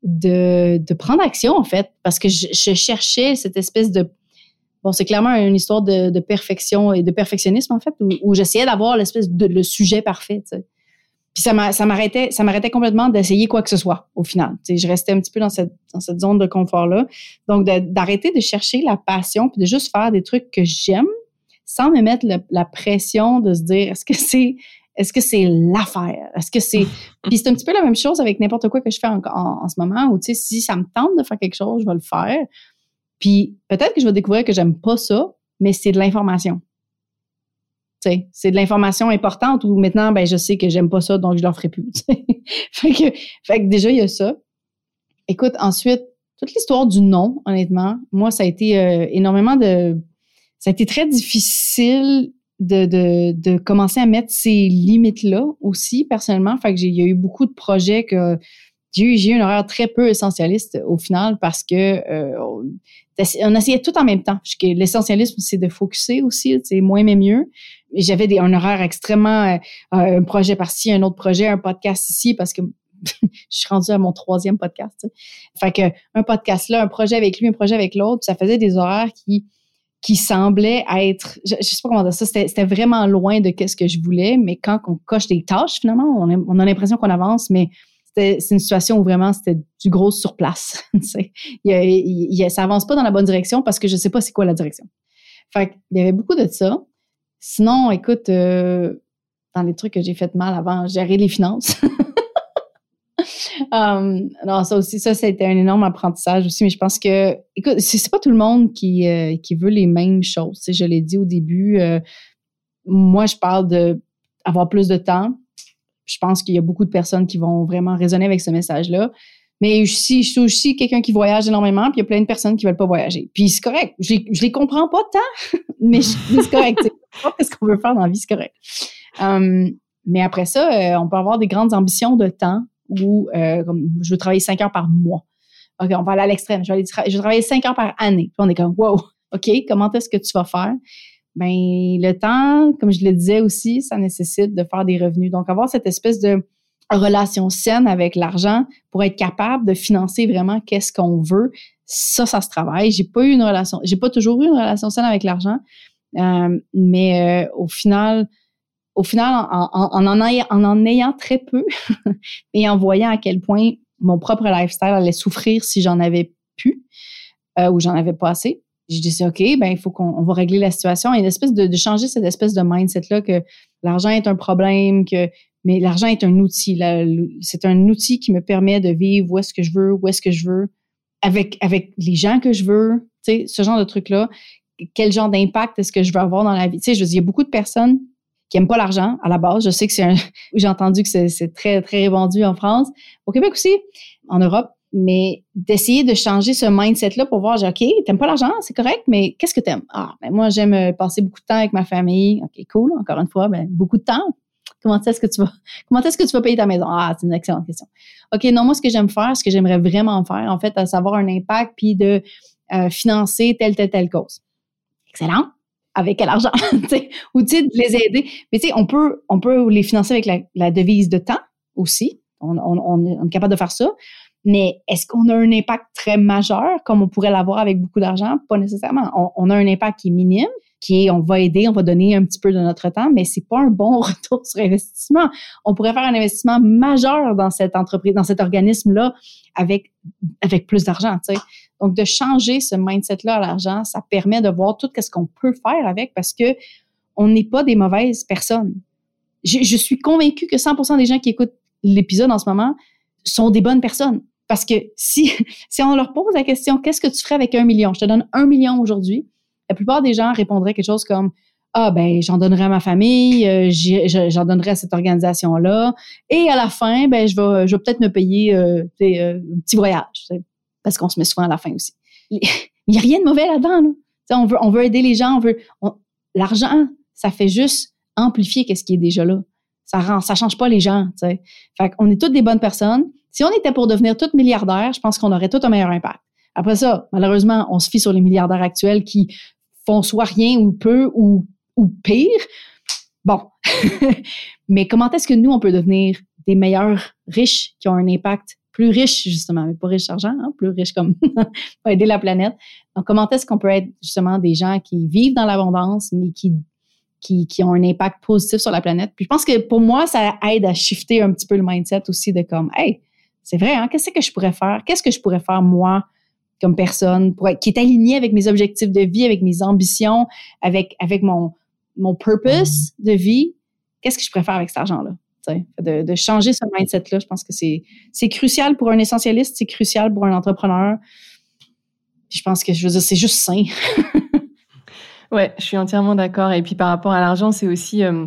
[0.02, 4.10] de, de prendre action, en fait, parce que je cherchais cette espèce de
[4.82, 8.96] bon, c'est clairement une histoire de, perfection et de perfectionnisme, en fait, où, j'essayais d'avoir
[8.96, 10.66] l'espèce de le sujet parfait, tu sais.
[11.34, 14.58] Puis ça m'arrêtait, ça m'arrêtait complètement d'essayer quoi que ce soit, au final.
[14.66, 17.06] Tu sais, je restais un petit peu dans cette, dans cette zone de confort-là.
[17.48, 21.06] Donc, d'arrêter de, chercher la passion, puis de juste faire des trucs que j'aime,
[21.64, 24.56] sans me mettre la pression de se dire, est-ce que c'est
[24.96, 26.30] est-ce que c'est l'affaire?
[26.36, 26.86] Est-ce que c'est.
[27.22, 29.20] Puis c'est un petit peu la même chose avec n'importe quoi que je fais en,
[29.24, 31.86] en, ce moment, où, tu sais, si ça me tente de faire quelque chose, je
[31.86, 32.38] vais le faire.
[33.22, 36.60] Puis peut-être que je vais découvrir que j'aime pas ça, mais c'est de l'information.
[38.00, 41.42] C'est de l'information importante où maintenant, ben, je sais que j'aime pas ça, donc je
[41.44, 41.86] l'en ferai plus.
[42.72, 44.34] fait, que, fait que déjà, il y a ça.
[45.28, 46.02] Écoute, ensuite,
[46.36, 49.96] toute l'histoire du non, honnêtement, moi, ça a été euh, énormément de.
[50.58, 56.56] Ça a été très difficile de, de, de commencer à mettre ces limites-là aussi, personnellement.
[56.56, 58.36] Fait que il y a eu beaucoup de projets que
[58.92, 62.36] j'ai eu, j'ai eu un horaire très peu essentialiste au final parce que euh,
[63.42, 64.38] on essayait tout en même temps.
[64.62, 67.50] L'essentialisme, c'est de focuser aussi, c'est moins mais mieux.
[67.94, 69.58] J'avais un horaire extrêmement, euh,
[69.92, 72.62] un projet par-ci, un autre projet, un podcast ici, parce que
[73.04, 75.06] je suis rendue à mon troisième podcast.
[75.58, 75.82] Fait que
[76.14, 79.12] un podcast là, un projet avec lui, un projet avec l'autre, ça faisait des horaires
[79.12, 79.46] qui
[80.02, 83.86] qui semblaient être, je, sais pas comment dire ça, c'était vraiment loin de ce que
[83.86, 87.08] je voulais, mais quand on coche des tâches, finalement, on a, on a l'impression qu'on
[87.08, 87.70] avance, mais
[88.14, 90.82] c'est une situation où vraiment c'était du gros sur place.
[91.64, 94.44] il, ça avance pas dans la bonne direction parce que je sais pas c'est quoi
[94.44, 94.84] la direction.
[95.52, 96.78] Fait il y avait beaucoup de ça.
[97.40, 98.94] Sinon, écoute, euh,
[99.54, 101.76] dans les trucs que j'ai fait mal avant, gérer les finances.
[103.72, 107.80] um, non, ça aussi, ça, c'était un énorme apprentissage aussi, mais je pense que, écoute,
[107.80, 110.62] c'est pas tout le monde qui, euh, qui veut les mêmes choses.
[110.66, 112.00] je l'ai dit au début, euh,
[112.86, 114.00] moi, je parle de
[114.44, 115.36] avoir plus de temps,
[116.12, 119.10] je pense qu'il y a beaucoup de personnes qui vont vraiment résonner avec ce message-là.
[119.60, 122.56] Mais je suis, aussi quelqu'un qui voyage énormément, puis il y a plein de personnes
[122.56, 123.30] qui veulent pas voyager.
[123.32, 123.94] Puis c'est correct.
[124.00, 126.80] Je, je les comprends pas tant, mais c'est correct.
[127.40, 128.54] ce qu'on veut faire dans la vie, c'est correct.
[129.20, 129.70] Hum,
[130.04, 133.62] mais après ça, euh, on peut avoir des grandes ambitions de temps où euh,
[134.02, 135.26] je veux travailler cinq heures par mois.
[135.80, 136.64] OK, on va aller à l'extrême.
[136.64, 138.32] Je vais, je vais travailler cinq heures par année.
[138.38, 139.00] On est comme, wow,
[139.32, 140.74] OK, comment est-ce que tu vas faire?
[141.34, 145.30] Ben le temps, comme je le disais aussi, ça nécessite de faire des revenus.
[145.30, 146.46] Donc, avoir cette espèce de
[146.90, 151.52] relation saine avec l'argent pour être capable de financer vraiment qu'est-ce qu'on veut,
[151.86, 152.90] ça, ça se travaille.
[152.90, 155.58] J'ai pas eu une relation, j'ai pas toujours eu une relation saine avec l'argent,
[156.18, 158.28] euh, mais euh, au final,
[158.94, 161.64] au final, en en, ayant, en, en ayant très peu
[162.54, 166.82] et en voyant à quel point mon propre lifestyle allait souffrir si j'en avais plus
[167.58, 170.58] euh, ou j'en avais pas assez, je dis OK, ben il faut qu'on va régler
[170.58, 171.14] la situation.
[171.14, 173.42] Et une espèce de, changer cette espèce de mindset-là que
[173.82, 175.28] l'argent est un problème, que
[175.64, 176.80] Mais l'argent est un outil.
[177.40, 180.20] C'est un outil qui me permet de vivre où est-ce que je veux, où est-ce
[180.20, 180.68] que je veux,
[181.22, 184.28] avec, avec les gens que je veux, tu sais, ce genre de trucs-là.
[184.94, 186.78] Quel genre d'impact est-ce que je veux avoir dans la vie?
[186.78, 188.00] Tu sais, je veux dire, il y a beaucoup de personnes
[188.50, 189.64] qui aiment pas l'argent à la base.
[189.64, 190.14] Je sais que c'est un,
[190.54, 192.88] j'ai entendu que c'est très, très répandu en France.
[193.24, 193.74] Au Québec aussi,
[194.28, 194.70] en Europe.
[194.92, 199.34] Mais d'essayer de changer ce mindset-là pour voir, OK, t'aimes pas l'argent, c'est correct, mais
[199.38, 199.82] qu'est-ce que t'aimes?
[199.88, 202.42] Ah, ben moi, j'aime euh, passer beaucoup de temps avec ma famille.
[202.44, 202.92] OK, cool.
[203.00, 204.22] Encore une fois, ben, beaucoup de temps.
[204.82, 205.52] Comment est-ce que tu vas,
[205.88, 206.86] comment est-ce que tu vas payer ta maison?
[206.88, 207.86] Ah, c'est une excellente question.
[208.34, 210.86] OK, non, moi, ce que j'aime faire, ce que j'aimerais vraiment faire, en fait, à
[210.86, 212.22] savoir un impact puis de
[212.72, 214.40] euh, financer telle, telle, telle cause.
[215.08, 215.46] Excellent.
[215.94, 216.52] Avec quel argent?
[217.34, 218.28] ou, tu sais, de les aider.
[218.52, 221.40] Mais, tu sais, on peut, on peut les financer avec la, la devise de temps
[221.76, 222.20] aussi.
[222.40, 223.90] On, on, on, est capable de faire ça.
[224.44, 228.38] Mais est-ce qu'on a un impact très majeur comme on pourrait l'avoir avec beaucoup d'argent?
[228.48, 229.32] Pas nécessairement.
[229.36, 230.48] On, a un impact qui est minime,
[230.80, 233.24] qui est on va aider, on va donner un petit peu de notre temps, mais
[233.24, 235.30] c'est pas un bon retour sur investissement.
[235.64, 239.14] On pourrait faire un investissement majeur dans cette entreprise, dans cet organisme-là
[239.54, 239.92] avec,
[240.40, 241.36] avec plus d'argent, tu.
[241.80, 245.52] Donc, de changer ce mindset-là à l'argent, ça permet de voir tout ce qu'on peut
[245.52, 246.56] faire avec parce que
[247.16, 248.74] on n'est pas des mauvaises personnes.
[249.44, 252.76] Je suis convaincue que 100% des gens qui écoutent l'épisode en ce moment
[253.24, 254.22] sont des bonnes personnes.
[254.48, 255.32] Parce que si,
[255.68, 257.94] si on leur pose la question, qu'est-ce que tu ferais avec un million?
[257.94, 259.28] Je te donne un million aujourd'hui.
[259.68, 261.32] La plupart des gens répondraient quelque chose comme,
[261.74, 265.94] ah ben j'en donnerai à ma famille, euh, j'en donnerai à cette organisation là,
[266.28, 269.60] et à la fin ben je vais je vais peut-être me payer euh, euh, un
[269.60, 270.28] petit voyage,
[270.82, 271.92] parce qu'on se met souvent à la fin aussi.
[272.30, 272.40] Il
[272.88, 273.80] n'y a rien de mauvais là-dedans.
[273.80, 273.88] Là.
[274.36, 275.58] On veut on veut aider les gens, on veut
[276.34, 279.42] l'argent, ça fait juste amplifier qu'est-ce qui est déjà là.
[279.86, 281.08] Ça rend ça change pas les gens.
[281.16, 281.42] T'sais.
[281.78, 283.10] Fait qu'on est toutes des bonnes personnes.
[283.32, 286.20] Si on était pour devenir toutes milliardaires, je pense qu'on aurait tout un meilleur impact.
[286.54, 289.34] Après ça, malheureusement, on se fie sur les milliardaires actuels qui
[289.86, 292.28] font soit rien ou peu ou, ou pire.
[293.24, 293.40] Bon.
[294.68, 298.58] mais comment est-ce que nous, on peut devenir des meilleurs riches qui ont un impact
[298.72, 301.14] plus riche, justement, mais pas riche argent, hein, plus riche comme
[301.86, 302.54] aider la planète.
[302.96, 306.54] Donc, comment est-ce qu'on peut être justement des gens qui vivent dans l'abondance, mais qui,
[307.20, 309.12] qui, qui ont un impact positif sur la planète?
[309.14, 312.04] Puis je pense que pour moi, ça aide à shifter un petit peu le mindset
[312.08, 313.00] aussi de comme, hey,
[313.42, 314.82] c'est vrai, hein, qu'est-ce que je pourrais faire?
[314.86, 316.04] Qu'est-ce que je pourrais faire moi
[316.60, 320.28] comme personne pour qui est aligné avec mes objectifs de vie, avec mes ambitions,
[320.60, 321.52] avec, avec mon,
[321.96, 323.04] mon purpose mm-hmm.
[323.04, 323.54] de vie?
[324.00, 325.10] Qu'est-ce que je pourrais faire avec cet argent-là?
[325.80, 327.82] De, de, changer ce mindset-là, je pense que c'est,
[328.12, 330.98] c'est crucial pour un essentialiste, c'est crucial pour un entrepreneur.
[332.30, 333.64] je pense que je veux dire, c'est juste sain.
[335.32, 336.52] ouais, je suis entièrement d'accord.
[336.52, 338.26] Et puis par rapport à l'argent, c'est aussi euh,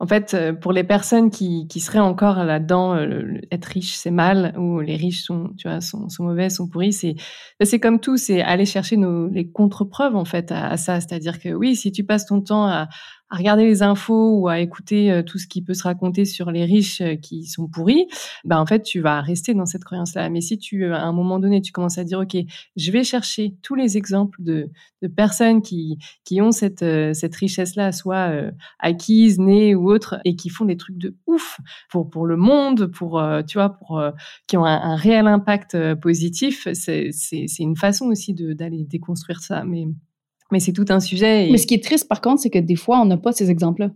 [0.00, 4.10] en fait, euh, pour les personnes qui, qui seraient encore là-dedans, euh, être riche c'est
[4.10, 7.14] mal ou les riches sont, tu vois, sont, sont mauvais, sont pourris, c'est
[7.62, 11.00] c'est comme tout, c'est aller chercher nos les contre-preuves en fait à, à ça.
[11.00, 12.88] C'est-à-dire que oui, si tu passes ton temps à,
[13.30, 16.50] à regarder les infos ou à écouter euh, tout ce qui peut se raconter sur
[16.50, 18.06] les riches euh, qui sont pourris,
[18.44, 20.28] ben en fait tu vas rester dans cette croyance-là.
[20.28, 22.36] Mais si tu euh, à un moment donné tu commences à dire ok,
[22.76, 24.70] je vais chercher tous les exemples de,
[25.02, 28.32] de personnes qui qui ont cette cette richesse-là, soit
[28.78, 31.60] acquise, née ou autre, et qui font des trucs de ouf
[31.90, 34.02] pour pour le monde, pour tu vois, pour
[34.46, 39.64] qui ont un, réel impact positif, c'est c'est une façon aussi d'aller déconstruire ça.
[39.64, 39.86] Mais
[40.54, 41.48] mais c'est tout un sujet.
[41.50, 43.50] Mais ce qui est triste, par contre, c'est que des fois, on n'a pas ces
[43.50, 43.90] exemples-là.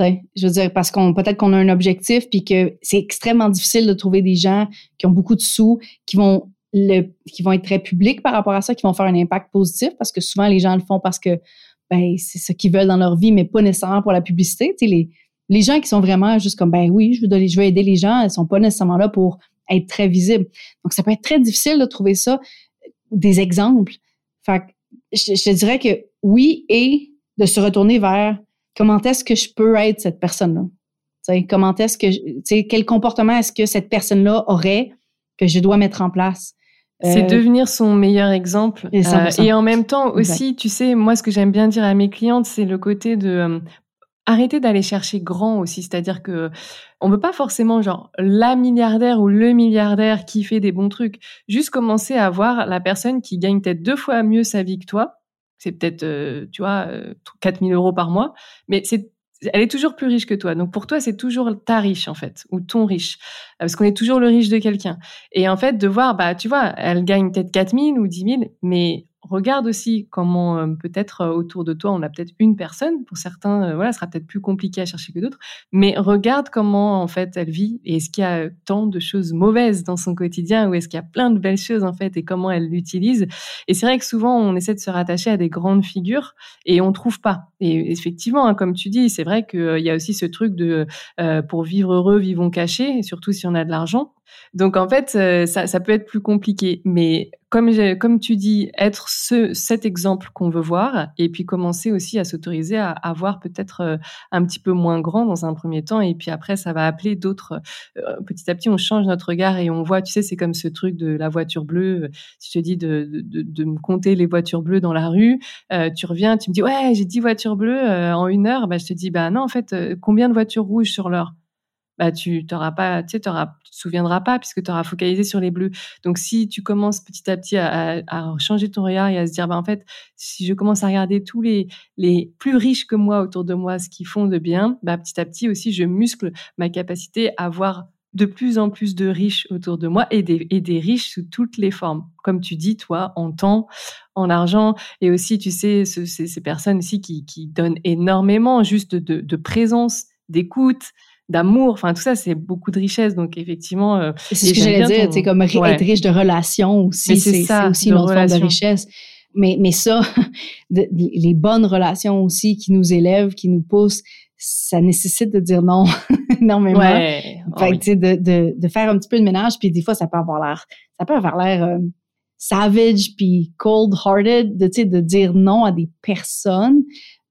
[0.00, 3.86] Je veux dire, parce qu'on peut-être qu'on a un objectif, puis que c'est extrêmement difficile
[3.86, 4.66] de trouver des gens
[4.96, 8.54] qui ont beaucoup de sous, qui vont le, qui vont être très publics par rapport
[8.54, 11.00] à ça, qui vont faire un impact positif, parce que souvent les gens le font
[11.00, 11.38] parce que
[11.90, 14.74] ben c'est ce qu'ils veulent dans leur vie, mais pas nécessairement pour la publicité.
[14.78, 15.10] Tu sais, les,
[15.50, 17.96] les gens qui sont vraiment juste comme ben oui, je veux, je veux aider les
[17.96, 20.46] gens, elles sont pas nécessairement là pour être très visibles.
[20.82, 22.40] Donc ça peut être très difficile de trouver ça,
[23.10, 23.92] des exemples.
[24.44, 24.62] Fait
[25.12, 28.38] je, je dirais que oui, et de se retourner vers
[28.76, 30.64] comment est-ce que je peux être cette personne-là?
[31.48, 32.06] Comment est-ce que,
[32.44, 34.92] sais, quel comportement est-ce que cette personne-là aurait
[35.38, 36.54] que je dois mettre en place?
[37.02, 38.88] C'est euh, devenir son meilleur exemple.
[38.92, 41.94] Et, euh, en même temps aussi, tu sais, moi, ce que j'aime bien dire à
[41.94, 43.58] mes clientes, c'est le côté de euh,
[44.26, 45.82] arrêter d'aller chercher grand aussi.
[45.82, 46.50] C'est-à-dire que
[47.00, 51.20] on veut pas forcément genre la milliardaire ou le milliardaire qui fait des bons trucs.
[51.48, 54.86] Juste commencer à voir la personne qui gagne peut-être deux fois mieux sa vie que
[54.86, 55.20] toi.
[55.58, 56.88] C'est peut-être, euh, tu vois,
[57.40, 58.34] 4000 euh, euros par mois,
[58.68, 59.10] mais c'est
[59.52, 60.54] elle est toujours plus riche que toi.
[60.54, 63.18] Donc pour toi, c'est toujours ta riche en fait, ou ton riche,
[63.58, 64.98] parce qu'on est toujours le riche de quelqu'un.
[65.32, 68.42] Et en fait, de voir, bah tu vois, elle gagne peut-être 4000 ou 10 000,
[68.62, 73.04] mais regarde aussi comment euh, peut-être euh, autour de toi, on a peut-être une personne.
[73.04, 75.38] Pour certains, euh, voilà, ce sera peut-être plus compliqué à chercher que d'autres.
[75.72, 79.32] Mais regarde comment en fait elle vit et est-ce qu'il y a tant de choses
[79.32, 82.16] mauvaises dans son quotidien ou est-ce qu'il y a plein de belles choses en fait
[82.16, 83.26] et comment elle l'utilise.
[83.68, 86.34] Et c'est vrai que souvent on essaie de se rattacher à des grandes figures
[86.66, 87.48] et on trouve pas.
[87.60, 90.86] Et effectivement, hein, comme tu dis, c'est vrai qu'il y a aussi ce truc de
[91.48, 94.12] pour vivre heureux, vivons cachés, surtout si on a de l'argent.
[94.52, 96.82] Donc en fait, ça, ça, peut être plus compliqué.
[96.84, 102.18] Mais comme, tu dis, être ce, cet exemple qu'on veut voir, et puis commencer aussi
[102.18, 103.96] à s'autoriser à, à voir peut-être euh,
[104.32, 107.14] un petit peu moins grand dans un premier temps, et puis après ça va appeler
[107.16, 107.60] d'autres.
[107.96, 110.54] Euh, petit à petit, on change notre regard et on voit, tu sais, c'est comme
[110.54, 112.10] ce truc de la voiture bleue.
[112.38, 115.40] Si je te dis de me compter les voitures bleues dans la rue,
[115.96, 118.66] tu reviens, tu me dis ouais, j'ai 10 voitures bleues en une heure.
[118.68, 121.34] Bah, je te dis bah non, en fait, combien de voitures rouges sur l'heure?
[121.98, 125.40] Bah tu t'auras pas, tu sais, tu te souviendras pas puisque tu auras focalisé sur
[125.40, 125.70] les bleus.
[126.02, 129.32] Donc si tu commences petit à petit à, à, changer ton regard et à se
[129.32, 129.84] dire, bah en fait,
[130.16, 133.78] si je commence à regarder tous les les plus riches que moi autour de moi,
[133.78, 137.48] ce qu'ils font de bien, bah petit à petit aussi, je muscle ma capacité à
[137.48, 141.10] voir de plus en plus de riches autour de moi et des, et des riches
[141.10, 142.08] sous toutes les formes.
[142.22, 143.66] Comme tu dis, toi, en temps,
[144.14, 148.62] en argent, et aussi, tu sais, ce, ces, ces, personnes aussi qui, qui donnent énormément
[148.62, 150.92] juste de, de présence, d'écoute,
[151.28, 151.72] d'amour.
[151.74, 153.14] Enfin, tout ça, c'est beaucoup de richesse.
[153.14, 153.96] Donc, effectivement.
[153.96, 155.12] Euh, c'est ce que j'allais dire.
[155.12, 157.18] C'est comme être riche de relations aussi.
[157.18, 158.86] C'est aussi une autre forme de richesse.
[159.34, 160.02] Mais, mais ça,
[160.70, 164.02] les bonnes relations aussi qui nous élèvent, qui nous poussent,
[164.36, 165.84] ça nécessite de dire non
[166.40, 166.78] énormément.
[166.78, 167.42] Ouais.
[167.58, 169.58] Fait oh de, de, de, faire un petit peu de ménage.
[169.58, 170.66] Puis des fois, ça peut avoir l'air,
[170.98, 171.78] ça peut avoir l'air euh,
[172.36, 176.82] savage puis cold-hearted de, de dire non à des personnes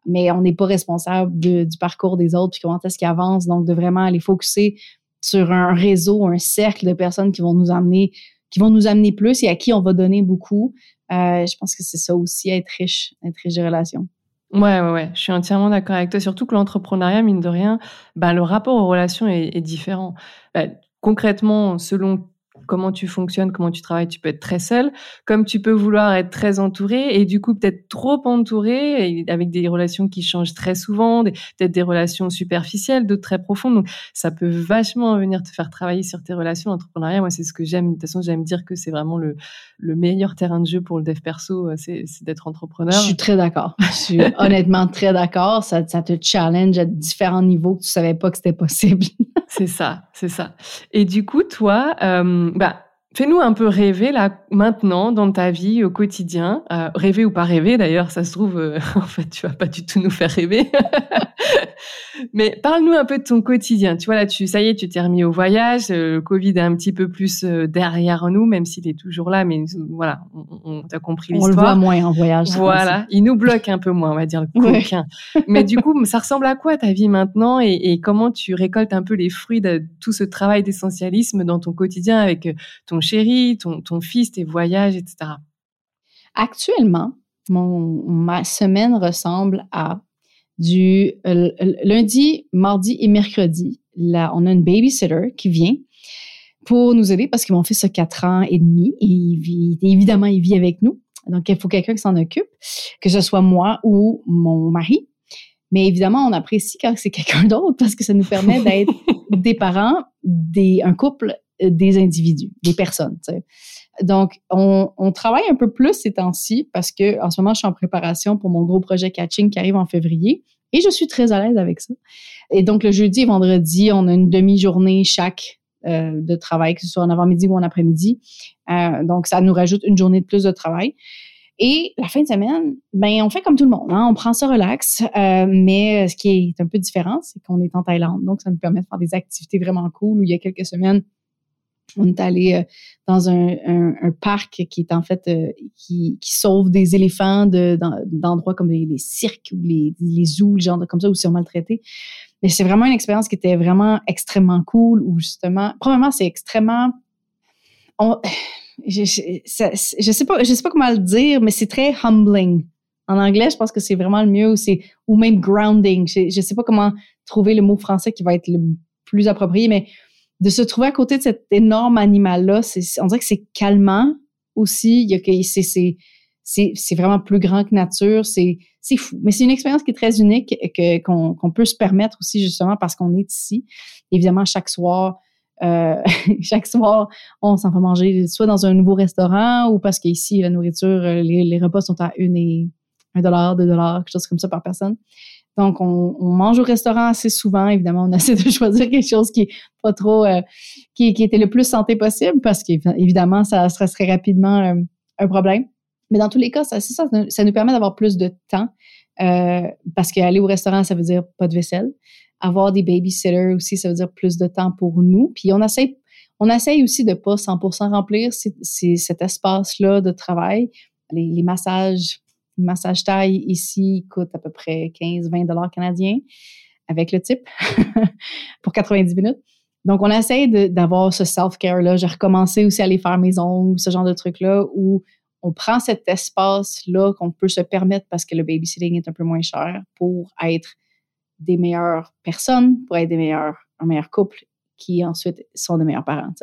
[0.05, 3.47] mais on n'est pas responsable du parcours des autres puis comment est-ce qu'ils avancent.
[3.47, 4.75] Donc, de vraiment aller focuser
[5.21, 8.11] sur un réseau, un cercle de personnes qui vont nous amener,
[8.49, 10.73] qui vont nous amener plus et à qui on va donner beaucoup.
[11.11, 14.07] Euh, je pense que c'est ça aussi, être riche, être riche de relations.
[14.51, 16.19] Ouais, ouais, ouais, je suis entièrement d'accord avec toi.
[16.19, 17.79] Surtout que l'entrepreneuriat, mine de rien,
[18.15, 20.13] bah, le rapport aux relations est, est différent.
[20.53, 20.65] Bah,
[21.01, 22.27] concrètement, selon
[22.65, 24.91] comment tu fonctionnes, comment tu travailles, tu peux être très seul,
[25.25, 29.67] comme tu peux vouloir être très entouré et du coup peut-être trop entouré avec des
[29.67, 33.75] relations qui changent très souvent, peut-être des relations superficielles, d'autres très profondes.
[33.75, 37.21] Donc ça peut vachement venir te faire travailler sur tes relations entrepreneuriales.
[37.21, 37.87] Moi, c'est ce que j'aime.
[37.87, 39.35] De toute façon, j'aime dire que c'est vraiment le,
[39.77, 42.93] le meilleur terrain de jeu pour le dev perso, euh, c'est d'être entrepreneur.
[42.93, 43.75] Je suis très d'accord.
[43.79, 45.63] Je suis honnêtement très d'accord.
[45.63, 49.05] Ça, ça te challenge à différents niveaux que tu savais pas que c'était possible.
[49.47, 50.55] c'est ça, c'est ça.
[50.91, 52.82] Et du coup, toi, euh, bah,
[53.15, 57.43] Fais-nous un peu rêver là maintenant dans ta vie au quotidien, euh, rêver ou pas
[57.43, 60.31] rêver d'ailleurs, ça se trouve euh, en fait tu vas pas du tout nous faire
[60.31, 60.71] rêver.
[62.33, 63.97] Mais parle-nous un peu de ton quotidien.
[63.97, 65.91] Tu vois là, tu ça y est, tu t'es remis au voyage.
[65.91, 69.43] Euh, le Covid est un petit peu plus derrière nous, même s'il est toujours là.
[69.45, 71.51] Mais voilà, on, on compris l'histoire.
[71.51, 72.49] On le voit moins en voyage.
[72.51, 74.47] Voilà, il nous bloque un peu moins, on va dire le.
[75.47, 78.93] Mais du coup, ça ressemble à quoi ta vie maintenant et, et comment tu récoltes
[78.93, 82.47] un peu les fruits de tout ce travail d'essentialisme dans ton quotidien avec
[82.85, 85.31] ton chéri, ton, ton fils, tes voyages, etc.
[86.33, 87.13] Actuellement,
[87.49, 90.01] mon, ma semaine ressemble à
[90.57, 91.51] du euh,
[91.83, 93.81] lundi, mardi et mercredi.
[93.95, 95.75] Là, on a une babysitter qui vient
[96.65, 99.79] pour nous aider parce que mon fils a 4 ans et demi et il vit,
[99.81, 101.01] évidemment, il vit avec nous.
[101.27, 102.47] Donc, il faut quelqu'un qui s'en occupe,
[103.01, 105.07] que ce soit moi ou mon mari.
[105.71, 108.93] Mais évidemment, on apprécie quand c'est quelqu'un d'autre parce que ça nous permet d'être
[109.31, 113.17] des parents, des, un couple des individus, des personnes.
[114.01, 117.67] Donc, on, travaille un peu plus ces temps-ci parce que en ce moment, je suis
[117.67, 121.31] en préparation pour mon gros projet catching qui arrive en février et je suis très
[121.31, 121.93] à l'aise avec ça.
[122.51, 126.81] Et donc, le jeudi et vendredi, on a une demi-journée chaque euh, de travail, que
[126.81, 128.19] ce soit en avant-midi ou en après-midi.
[128.69, 130.95] Euh, donc, ça nous rajoute une journée de plus de travail.
[131.59, 134.33] Et la fin de semaine, ben on fait comme tout le monde, hein, on prend
[134.33, 135.03] ça relax.
[135.15, 138.49] Euh, mais ce qui est un peu différent, c'est qu'on est en Thaïlande, donc ça
[138.49, 140.19] nous permet de faire des activités vraiment cool.
[140.19, 141.03] Où il y a quelques semaines,
[141.97, 142.63] on est allé euh,
[143.07, 143.55] dans un,
[144.21, 149.59] parc qui est en fait euh, qui, sauve des éléphants d'endroits comme les, cirques ou
[149.61, 151.81] les, les zoos, genre comme ça, où ils sont maltraités.
[152.41, 156.91] Mais c'est vraiment une expérience qui était vraiment extrêmement cool, où justement, premièrement, c'est extrêmement...
[157.99, 162.65] je, je, sais pas, je sais pas comment le dire, mais c'est très humbling.
[163.07, 164.55] En anglais, je pense que c'est vraiment le mieux, ou,
[165.07, 166.07] ou même grounding.
[166.07, 166.91] Je, je sais pas comment
[167.25, 168.59] trouver le mot français qui va être le
[169.05, 169.87] plus approprié, mais
[170.43, 172.59] de se trouver à côté de cet énorme animal-là,
[172.99, 174.13] on dirait que c'est calmant
[174.55, 175.03] aussi.
[175.03, 178.25] Il y a c'est, c'est, vraiment plus grand que nature.
[178.25, 179.17] C'est, c'est fou.
[179.23, 182.41] Mais c'est une expérience qui est très unique que, qu'on, qu'on peut se permettre aussi
[182.43, 183.65] justement parce qu'on est ici.
[184.11, 185.19] Évidemment, chaque soir,
[185.63, 186.01] Euh,
[186.41, 187.07] chaque soir,
[187.41, 191.59] on s'en va manger soit dans un nouveau restaurant ou parce qu'ici, la nourriture, les,
[191.61, 192.69] repas sont à une et
[193.15, 194.97] un dollar, deux dollars, quelque chose comme ça par personne.
[195.57, 197.67] Donc, on, mange au restaurant assez souvent.
[197.67, 199.49] Évidemment, on essaie de choisir quelque chose qui est
[199.81, 200.25] pas trop,
[200.95, 204.75] qui, qui, était le plus santé possible parce qu'évidemment, ça serait rapidement
[205.19, 205.65] un problème.
[206.13, 208.69] Mais dans tous les cas, ça, ça, ça nous permet d'avoir plus de temps
[209.19, 211.91] euh, parce qu'aller au restaurant, ça veut dire pas de vaisselle.
[212.39, 215.31] Avoir des babysitters aussi, ça veut dire plus de temps pour nous.
[215.35, 215.97] Puis on essaye,
[216.39, 220.69] on essaye aussi de pas 100% remplir cet espace-là de travail.
[221.11, 222.19] Les massages,
[222.57, 226.17] le massage taille ici coûte à peu près 15-20 dollars canadiens
[226.87, 227.47] avec le type
[228.61, 229.37] pour 90 minutes.
[229.85, 231.97] Donc, on essaye d'avoir ce self-care-là.
[231.97, 235.03] J'ai recommencé aussi à aller faire mes ongles, ce genre de trucs-là, où
[235.41, 239.23] on prend cet espace-là qu'on peut se permettre parce que le babysitting est un peu
[239.23, 240.69] moins cher pour être
[241.39, 244.45] des meilleures personnes, pour être des meilleurs, un meilleur couple
[244.77, 246.33] qui ensuite sont des meilleurs parents.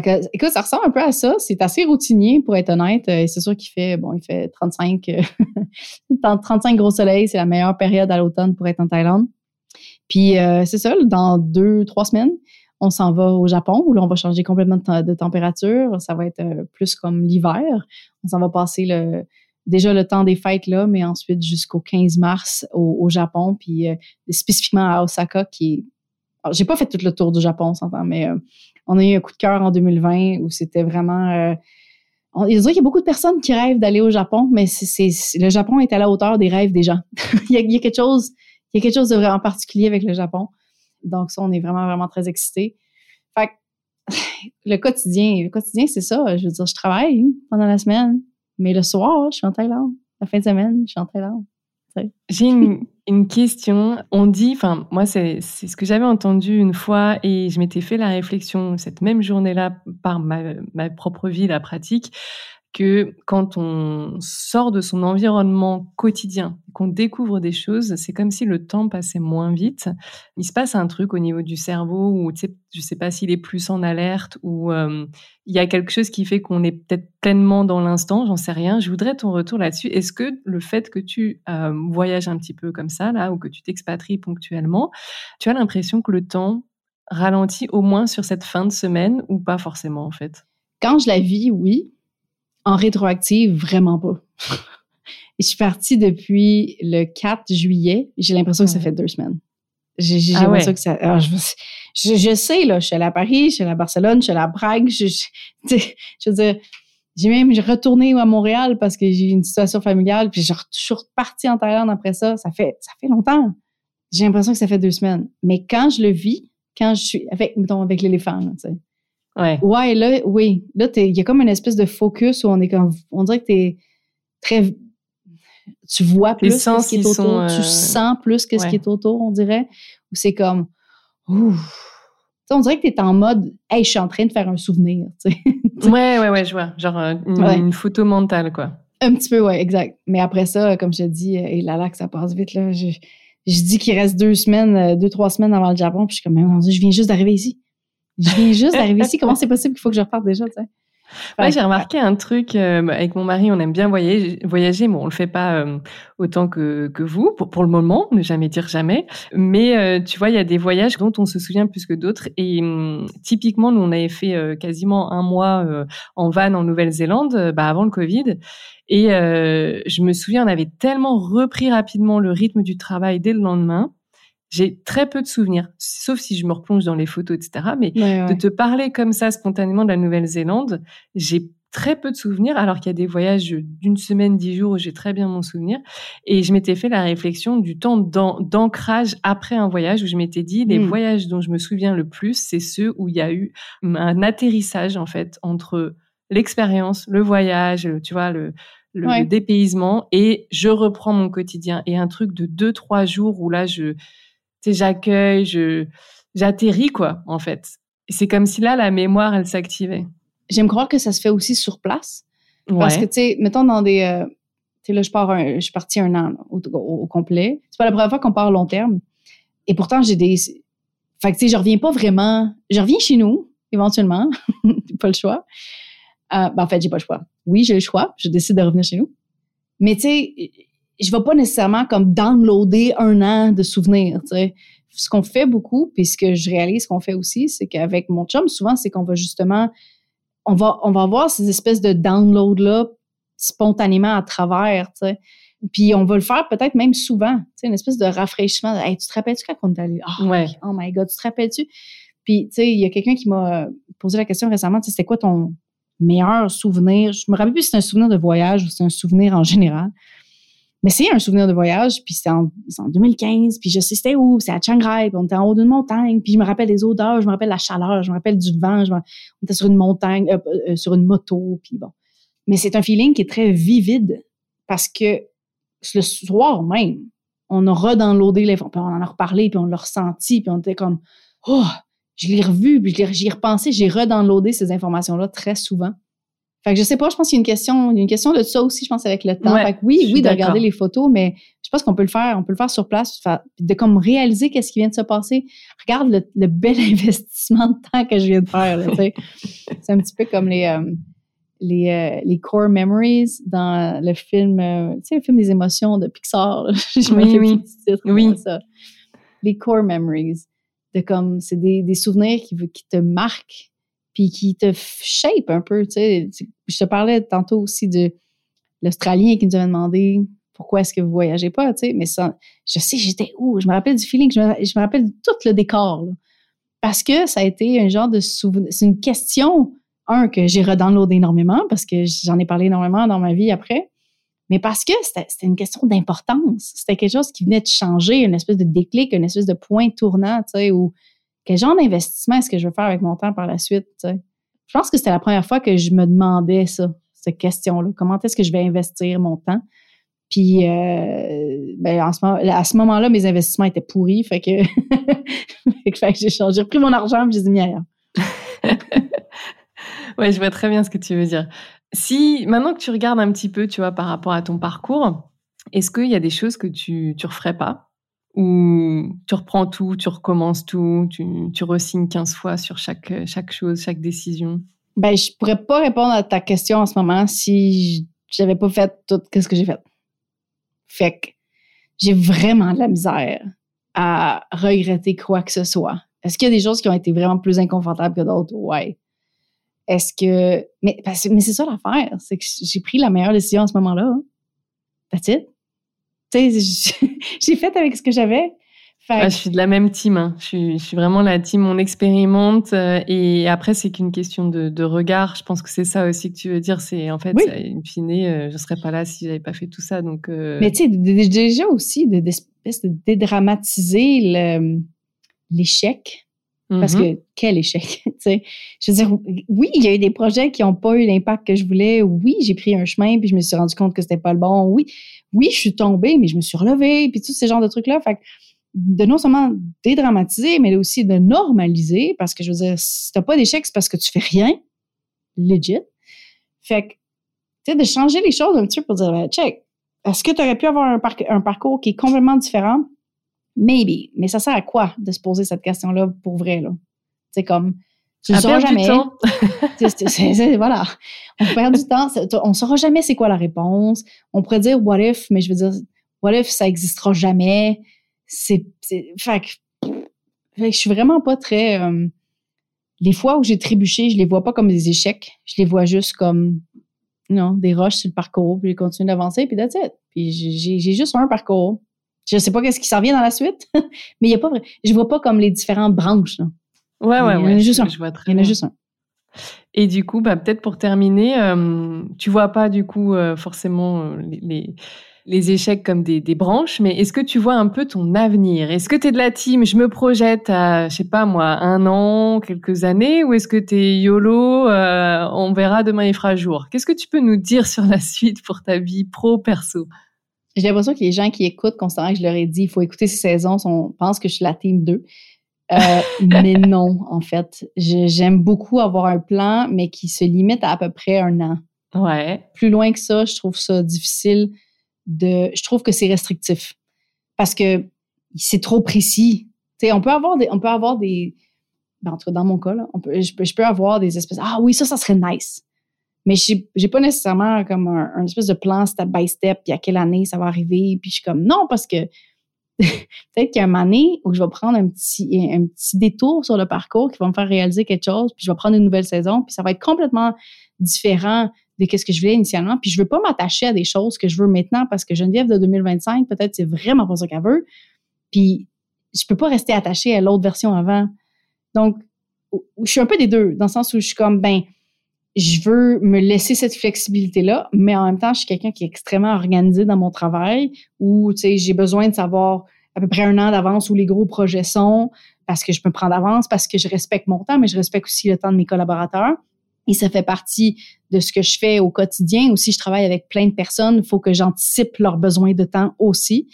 [0.00, 1.34] Que, écoute, ça ressemble un peu à ça.
[1.38, 3.08] C'est assez routinier pour être honnête.
[3.08, 5.10] Euh, c'est sûr qu'il fait, bon, il fait 35,
[6.22, 7.28] 35 euh, gros soleils.
[7.28, 9.26] C'est la meilleure période à l'automne pour être en Thaïlande.
[10.08, 12.32] Puis euh, c'est ça, dans deux, trois semaines,
[12.80, 16.00] on s'en va au Japon où là, on va changer complètement de, température.
[16.00, 16.42] Ça va être
[16.72, 17.86] plus comme l'hiver.
[18.24, 18.86] On s'en va passer
[19.66, 23.86] déjà le temps des fêtes là, mais ensuite jusqu'au 15 mars au, Japon, puis
[24.28, 25.86] spécifiquement à Osaka, qui
[26.52, 28.28] j'ai pas fait tout le tour du Japon, on s'entend, mais
[28.86, 31.56] on a eu un coup de cœur en 2020 où c'était vraiment.
[32.48, 35.08] il y a beaucoup de personnes qui rêvent d'aller au Japon, mais c'est,
[35.40, 36.98] le Japon est à la hauteur des rêves des gens.
[37.50, 38.32] il, y a, quelque chose,
[38.72, 40.48] il y a quelque chose de vraiment particulier avec le Japon.
[41.02, 42.76] Donc, ça, on est vraiment, vraiment très excités.
[43.36, 43.50] Fait
[44.64, 46.36] le quotidien, le quotidien, c'est ça.
[46.36, 48.20] Je veux dire, je travaille pendant la semaine,
[48.58, 49.92] mais le soir, je suis en Thaïlande.
[50.20, 51.44] La fin de semaine, je suis en Thaïlande.
[52.28, 53.98] J'ai une, question.
[54.10, 57.96] On dit, enfin, moi, c'est ce que j'avais entendu une fois et je m'étais fait
[57.96, 62.12] la réflexion cette même journée-là par ma, ma propre vie, la pratique
[62.76, 68.44] que quand on sort de son environnement quotidien, qu'on découvre des choses, c'est comme si
[68.44, 69.88] le temps passait moins vite.
[70.36, 73.38] Il se passe un truc au niveau du cerveau où, je sais pas s'il est
[73.38, 75.06] plus en alerte ou euh,
[75.46, 78.52] il y a quelque chose qui fait qu'on est peut-être pleinement dans l'instant, j'en sais
[78.52, 78.78] rien.
[78.78, 79.86] Je voudrais ton retour là-dessus.
[79.86, 83.38] Est-ce que le fait que tu euh, voyages un petit peu comme ça, là, ou
[83.38, 84.90] que tu t'expatries ponctuellement,
[85.40, 86.66] tu as l'impression que le temps
[87.10, 90.44] ralentit au moins sur cette fin de semaine ou pas forcément, en fait?
[90.82, 91.94] Quand je la vis, oui
[92.66, 94.20] en rétroactive, vraiment pas.
[95.38, 98.10] je suis partie depuis le 4 juillet.
[98.18, 99.38] J'ai l'impression que ça fait deux semaines.
[99.98, 100.98] J'ai ah l'impression que ça.
[101.00, 104.24] Ah, je, sais, là, je suis allée à Paris, je suis allée à Barcelone, je
[104.24, 104.88] suis allée à Prague.
[104.88, 105.78] Je, je,
[106.26, 106.56] veux dire,
[107.16, 110.94] j'ai même retourné à Montréal parce que j'ai eu une situation familiale, puis je suis
[110.94, 112.36] repartie en Thaïlande après ça.
[112.36, 113.54] Ça fait, ça fait longtemps.
[114.12, 115.28] J'ai l'impression que ça fait deux semaines.
[115.42, 118.76] Mais quand je le vis, quand je suis avec, mettons, avec l'éléphant, tu sais,
[119.36, 119.58] Ouais.
[119.62, 120.64] Ouais, là, oui.
[120.74, 123.40] Là, il y a comme une espèce de focus où on est comme, on dirait
[123.40, 123.76] que t'es
[124.40, 124.74] très,
[125.88, 128.88] tu vois plus ce qui est autour, tu euh, sens plus que ce qui est
[128.88, 129.68] autour, on dirait.
[130.10, 130.66] Ou c'est comme,
[131.28, 131.56] ouf.
[132.50, 134.56] on dirait que tu es en mode, hey, je suis en train de faire un
[134.56, 135.06] souvenir.
[135.26, 136.72] ouais, ouais, ouais, je vois.
[136.78, 138.72] Genre euh, une, photo mentale, quoi.
[139.02, 139.98] Un petit peu, ouais, exact.
[140.06, 142.72] Mais après ça, comme je te dis, et là, là, que ça passe vite, là,
[142.72, 142.86] je,
[143.46, 146.22] je dis qu'il reste deux semaines, euh, deux, trois semaines avant le Japon, puis je
[146.22, 147.60] suis comme, je viens juste d'arriver ici.
[148.18, 149.18] Je viens juste d'arriver ici.
[149.18, 150.68] Comment c'est possible qu'il faut que je reparte déjà, tu sais?
[151.38, 154.96] Ouais, j'ai remarqué un truc euh, avec mon mari, on aime bien voyager, voyager mais
[154.96, 155.78] on le fait pas euh,
[156.18, 159.06] autant que, que vous pour, pour le moment, ne jamais dire jamais.
[159.32, 161.94] Mais euh, tu vois, il y a des voyages dont on se souvient plus que
[161.94, 162.28] d'autres.
[162.36, 165.64] Et hum, typiquement, nous on avait fait quasiment un mois
[166.16, 168.38] en van en Nouvelle-Zélande, bah, avant le Covid.
[168.88, 173.40] Et je me souviens, on avait tellement repris rapidement le rythme du travail dès le
[173.40, 173.92] lendemain
[174.48, 177.74] j'ai très peu de souvenirs, sauf si je me replonge dans les photos, etc.
[177.78, 180.82] Mais de te parler comme ça spontanément de la Nouvelle-Zélande,
[181.14, 184.72] j'ai très peu de souvenirs, alors qu'il y a des voyages d'une semaine, dix jours
[184.72, 185.78] où j'ai très bien mon souvenir.
[186.24, 190.42] Et je m'étais fait la réflexion du temps d'ancrage après un voyage où je m'étais
[190.42, 190.86] dit, les mmh.
[190.86, 194.22] voyages dont je me souviens le plus, c'est ceux où il y a eu un
[194.22, 195.96] atterrissage, en fait, entre
[196.30, 198.54] l'expérience, le voyage, tu vois, le,
[198.94, 201.82] le, dépaysement et je reprends mon quotidien.
[201.84, 203.94] Et un truc de deux, trois jours où là, je,
[204.72, 205.86] j'accueille, je,
[206.34, 207.68] j'atterris, quoi, en fait.
[208.08, 210.06] C'est comme si là, la mémoire, elle s'activait.
[210.48, 212.24] J'aime croire que ça se fait aussi sur place.
[212.68, 214.02] Parce que, tu sais, mettons dans des.
[214.02, 214.26] Euh,
[214.82, 217.60] tu sais, là, je, pars je suis partie un an au, complet.
[217.70, 219.00] C'est pas la première fois qu'on part long terme.
[219.66, 220.36] Et pourtant, j'ai des.
[221.22, 222.52] Fait que, tu sais, je reviens pas vraiment.
[222.70, 224.28] Je reviens chez nous, éventuellement.
[225.00, 225.44] pas le choix.
[226.32, 227.20] Euh, ben, en fait, j'ai pas le choix.
[227.46, 228.14] Oui, j'ai le choix.
[228.16, 229.12] Je décide de revenir chez nous.
[229.78, 230.34] Mais, tu sais,
[231.00, 234.54] je vais pas nécessairement comme downloader un an de souvenirs, tu sais.
[234.90, 238.24] ce qu'on fait beaucoup, puis ce que je réalise qu'on fait aussi, c'est qu'avec mon
[238.24, 239.70] chum, souvent, c'est qu'on va justement,
[240.44, 242.86] on va, on va avoir ces espèces de download-là
[243.36, 245.18] spontanément à travers, tu sais.
[245.72, 248.78] Puis on va le faire peut-être même souvent, tu sais, une espèce de rafraîchissement.
[248.80, 250.00] Hey, tu te rappelles-tu quand on est allé?
[250.20, 250.46] Oh, ouais.
[250.62, 251.66] oh my God, tu te rappelles-tu?
[252.24, 253.68] Puis, tu sais, il y a quelqu'un qui m'a
[253.98, 255.54] posé la question récemment, tu sais, c'était quoi ton
[256.00, 257.12] meilleur souvenir?
[257.12, 259.44] Je me rappelle plus si c'est un souvenir de voyage ou c'est un souvenir en
[259.44, 259.90] général.
[260.82, 262.50] Mais c'est un souvenir de voyage, puis c'est en,
[262.88, 265.54] 2015, puis je sais c'était où, c'est à Chiang Rai, puis on était en haut
[265.54, 268.16] d'une montagne, puis je me rappelle des odeurs, je me rappelle la chaleur, je me
[268.16, 269.00] rappelle du vent, je on
[269.42, 271.90] était sur une montagne, euh, euh, sur une moto, puis bon.
[272.46, 274.22] Mais c'est un feeling qui est très vivide
[274.66, 275.22] parce que
[275.94, 276.98] le soir même,
[277.48, 280.58] on a redownloadé les, puis on en a reparlé, puis on l'a ressenti, puis on
[280.58, 281.00] était comme,
[281.46, 281.64] oh,
[282.16, 285.92] je l'ai revu, puis j'y ai repensé, j'ai redownloadé ces informations-là très souvent.
[286.66, 288.02] Fait que je sais pas, je pense qu'il y a une question, il y a
[288.02, 289.56] une question de ça aussi, je pense, avec le temps.
[289.56, 292.36] fait que oui, oui, de regarder les photos, mais je pense qu'on peut le faire,
[292.36, 293.22] on peut le faire sur place,
[293.60, 295.44] de comme réaliser qu'est-ce qui vient de se passer.
[295.86, 298.80] Regarde le, bel investissement de temps que je viens de faire,
[299.80, 300.90] C'est un petit peu comme les, euh,
[301.60, 305.98] les, euh, les core memories dans le film, euh, tu sais, le film des émotions
[305.98, 306.66] de Pixar.
[306.74, 307.62] je oui, oui.
[307.86, 308.36] Titre, oui.
[308.38, 308.58] Ça.
[309.44, 310.40] Les core memories.
[310.96, 313.70] De comme, c'est des, des souvenirs qui, qui te marquent
[314.16, 316.30] puis qui te shape un peu, tu sais.
[316.66, 318.14] Je te parlais tantôt aussi de
[318.80, 320.22] l'Australien qui nous avait demandé
[320.54, 323.68] pourquoi est-ce que vous voyagez pas, tu sais, mais ça, je sais, j'étais où, je
[323.68, 326.12] me rappelle du feeling, je me, rappelle de tout le décor, là.
[326.80, 329.74] parce que ça a été un genre de souvenir, c'est une question,
[330.06, 333.90] un, que j'ai redownloadé énormément, parce que j'en ai parlé énormément dans ma vie après,
[334.48, 338.34] mais parce que c'était une question d'importance, c'était quelque chose qui venait de changer, une
[338.34, 340.94] espèce de déclic, une espèce de point tournant, tu sais, où
[341.46, 343.86] quel genre d'investissement est-ce que je veux faire avec mon temps par la suite?
[344.04, 347.90] Je pense que c'était la première fois que je me demandais ça, cette question-là.
[347.96, 349.60] Comment est-ce que je vais investir mon temps?
[350.28, 354.24] Puis, euh, ben, en ce à ce moment-là, mes investissements étaient pourris.
[354.24, 354.50] Fait que,
[356.14, 356.56] j'ai changé.
[356.56, 357.82] J'ai repris mon argent et j'ai mis ailleurs.
[360.18, 361.48] ouais, je vois très bien ce que tu veux dire.
[361.92, 365.30] Si, maintenant que tu regardes un petit peu, tu vois, par rapport à ton parcours,
[365.72, 367.85] est-ce qu'il y a des choses que tu ne referais pas?
[368.36, 373.50] Ou tu reprends tout, tu recommences tout, tu, tu resignes 15 fois sur chaque, chaque
[373.50, 374.60] chose, chaque décision?
[374.96, 378.92] Ben, je pourrais pas répondre à ta question en ce moment si j'avais pas fait
[379.06, 379.80] tout ce que j'ai fait.
[380.86, 381.28] Fait que
[381.98, 383.42] j'ai vraiment de la misère
[383.94, 386.02] à regretter quoi que ce soit.
[386.22, 388.54] Est-ce qu'il y a des choses qui ont été vraiment plus inconfortables que d'autres?
[388.54, 388.98] Ouais.
[389.88, 390.66] Est-ce que.
[390.82, 394.04] Mais, mais c'est ça l'affaire, c'est que j'ai pris la meilleure décision en ce moment-là.
[394.04, 394.22] Hein.
[395.10, 395.55] That's it
[396.34, 398.52] j'ai fait avec ce que j'avais.
[399.08, 400.16] je suis de la même team.
[400.16, 400.34] Hein.
[400.38, 402.72] Je, suis, vraiment la team on expérimente.
[402.72, 405.36] Euh, et après, c'est qu'une question de, regard.
[405.36, 406.80] Je pense que c'est ça aussi que tu veux dire.
[406.80, 407.74] C'est en fait, oui.
[407.76, 410.02] in fine, euh, je ne serais pas là si j'avais pas fait tout ça.
[410.02, 414.20] Donc, euh, Mais tu sais, déjà aussi, d'espèce de, dédramatiser
[415.50, 416.26] l'échec.
[416.68, 417.14] Parce mm-hmm.
[417.14, 418.42] que quel échec, tu sais?
[418.80, 419.16] Je veux dire,
[419.48, 422.02] oui, il y a eu des projets qui n'ont pas eu l'impact que je voulais.
[422.02, 424.40] Oui, j'ai pris un chemin puis je me suis rendu compte que c'était pas le
[424.40, 424.64] bon.
[424.64, 424.86] Oui,
[425.36, 428.00] oui, je suis tombée, mais je me suis relevée, puis tous ces genres de trucs-là.
[428.00, 428.18] Fait
[428.74, 429.52] de non seulement
[429.84, 433.72] dédramatiser, mais aussi de normaliser, parce que je veux dire, si t'as pas d'échec, c'est
[433.72, 434.50] parce que tu fais rien,
[435.36, 435.80] legit.
[436.62, 436.92] Fait que,
[437.64, 439.64] tu sais, de changer les choses un petit peu pour dire, ben, check,
[440.04, 442.84] est-ce que tu aurais pu avoir un, un, parcours qui est complètement différent?
[443.56, 444.10] Maybe.
[444.14, 446.70] Mais ça sert à quoi de se poser cette question-là pour vrai, là?
[447.30, 447.74] C'est comme,
[448.26, 448.88] tu ne sauras jamais.
[450.56, 450.84] voilà.
[451.40, 452.08] On perd du temps.
[452.42, 454.04] On ne saura jamais c'est quoi la réponse.
[454.32, 455.70] On pourrait dire what if, mais je veux dire,
[456.22, 457.80] what if, ça n'existera jamais?
[458.26, 458.66] C'est.
[459.16, 459.90] Fait, que,
[460.58, 461.80] je suis vraiment pas très.
[461.80, 462.08] Euh,
[462.98, 465.38] les fois où j'ai trébuché, je les vois pas comme des échecs.
[465.44, 466.60] Je les vois juste comme
[467.28, 469.92] non, des roches sur le parcours, puis je continue d'avancer, puis that's it.
[470.10, 471.80] Puis j'ai juste un parcours.
[472.28, 474.50] Je sais pas qu'est-ce qui s'en vient dans la suite, mais il y a pas
[474.82, 476.38] je vois pas comme les différentes branches.
[476.38, 476.46] Là.
[477.00, 477.42] Ouais, ouais, ouais.
[477.42, 477.88] Il y en a juste un.
[477.88, 478.72] Je vois très il y en a juste un.
[479.74, 484.02] Et du coup, bah, peut-être pour terminer, euh, tu vois pas du coup euh, forcément
[484.02, 484.74] euh, les,
[485.26, 488.70] les, échecs comme des, des branches, mais est-ce que tu vois un peu ton avenir?
[488.70, 491.44] Est-ce que tu es de la team Je me projette à, je sais pas moi,
[491.44, 496.36] un an, quelques années, ou est-ce que tu es YOLO On verra demain, il fera
[496.36, 496.68] jour?
[496.70, 499.88] Qu'est-ce que tu peux nous dire sur la suite pour ta vie pro-perso
[500.56, 502.80] J'ai l'impression que les gens qui écoutent, constamment que je leur ai dit, il faut
[502.80, 505.04] écouter ces saisons, on pense que je suis la team 2.
[505.72, 507.68] Euh, mais non, en fait.
[507.76, 511.58] J'aime beaucoup avoir un plan, mais qui se limite à à peu près un an.
[511.94, 512.44] Ouais.
[512.54, 514.52] Plus loin que ça, je trouve ça difficile
[515.06, 515.50] de.
[515.54, 516.74] Je trouve que c'est restrictif.
[517.36, 517.84] Parce que
[518.34, 519.48] c'est trop précis.
[519.78, 520.48] Tu sais, on peut avoir des.
[520.50, 521.34] On peut avoir des
[522.02, 524.00] ben, en tout cas, dans mon cas, là, on peut, je, peux, je peux avoir
[524.00, 524.38] des espèces.
[524.40, 525.62] Ah oui, ça, ça serait nice.
[526.24, 529.78] Mais j'ai pas nécessairement comme un, un, espèce de plan step by step, puis à
[529.78, 530.98] quelle année ça va arriver.
[531.00, 531.96] Puis je suis comme non, parce que
[532.78, 535.98] peut-être qu'il y a un moment donné où je vais prendre un petit, un petit
[535.98, 538.76] détour sur le parcours qui va me faire réaliser quelque chose, puis je vais prendre
[538.76, 540.34] une nouvelle saison, puis ça va être complètement
[540.78, 542.78] différent de ce que je voulais initialement.
[542.78, 545.46] Puis je veux pas m'attacher à des choses que je veux maintenant parce que Geneviève
[545.46, 547.66] de 2025, peut-être c'est vraiment pas ça qu'elle veut.
[548.30, 548.68] Puis
[549.14, 551.08] je peux pas rester attachée à l'autre version avant.
[551.74, 551.96] Donc,
[552.82, 554.62] je suis un peu des deux, dans le sens où je suis comme, ben,
[555.36, 558.86] je veux me laisser cette flexibilité-là, mais en même temps, je suis quelqu'un qui est
[558.86, 562.64] extrêmement organisé dans mon travail, où, tu sais, j'ai besoin de savoir
[562.94, 565.10] à peu près un an d'avance où les gros projets sont,
[565.46, 568.06] parce que je me prends d'avance, parce que je respecte mon temps, mais je respecte
[568.06, 569.36] aussi le temps de mes collaborateurs.
[569.86, 570.82] Et ça fait partie
[571.12, 572.50] de ce que je fais au quotidien.
[572.50, 573.98] Aussi, je travaille avec plein de personnes.
[573.98, 576.48] Il faut que j'anticipe leurs besoins de temps aussi.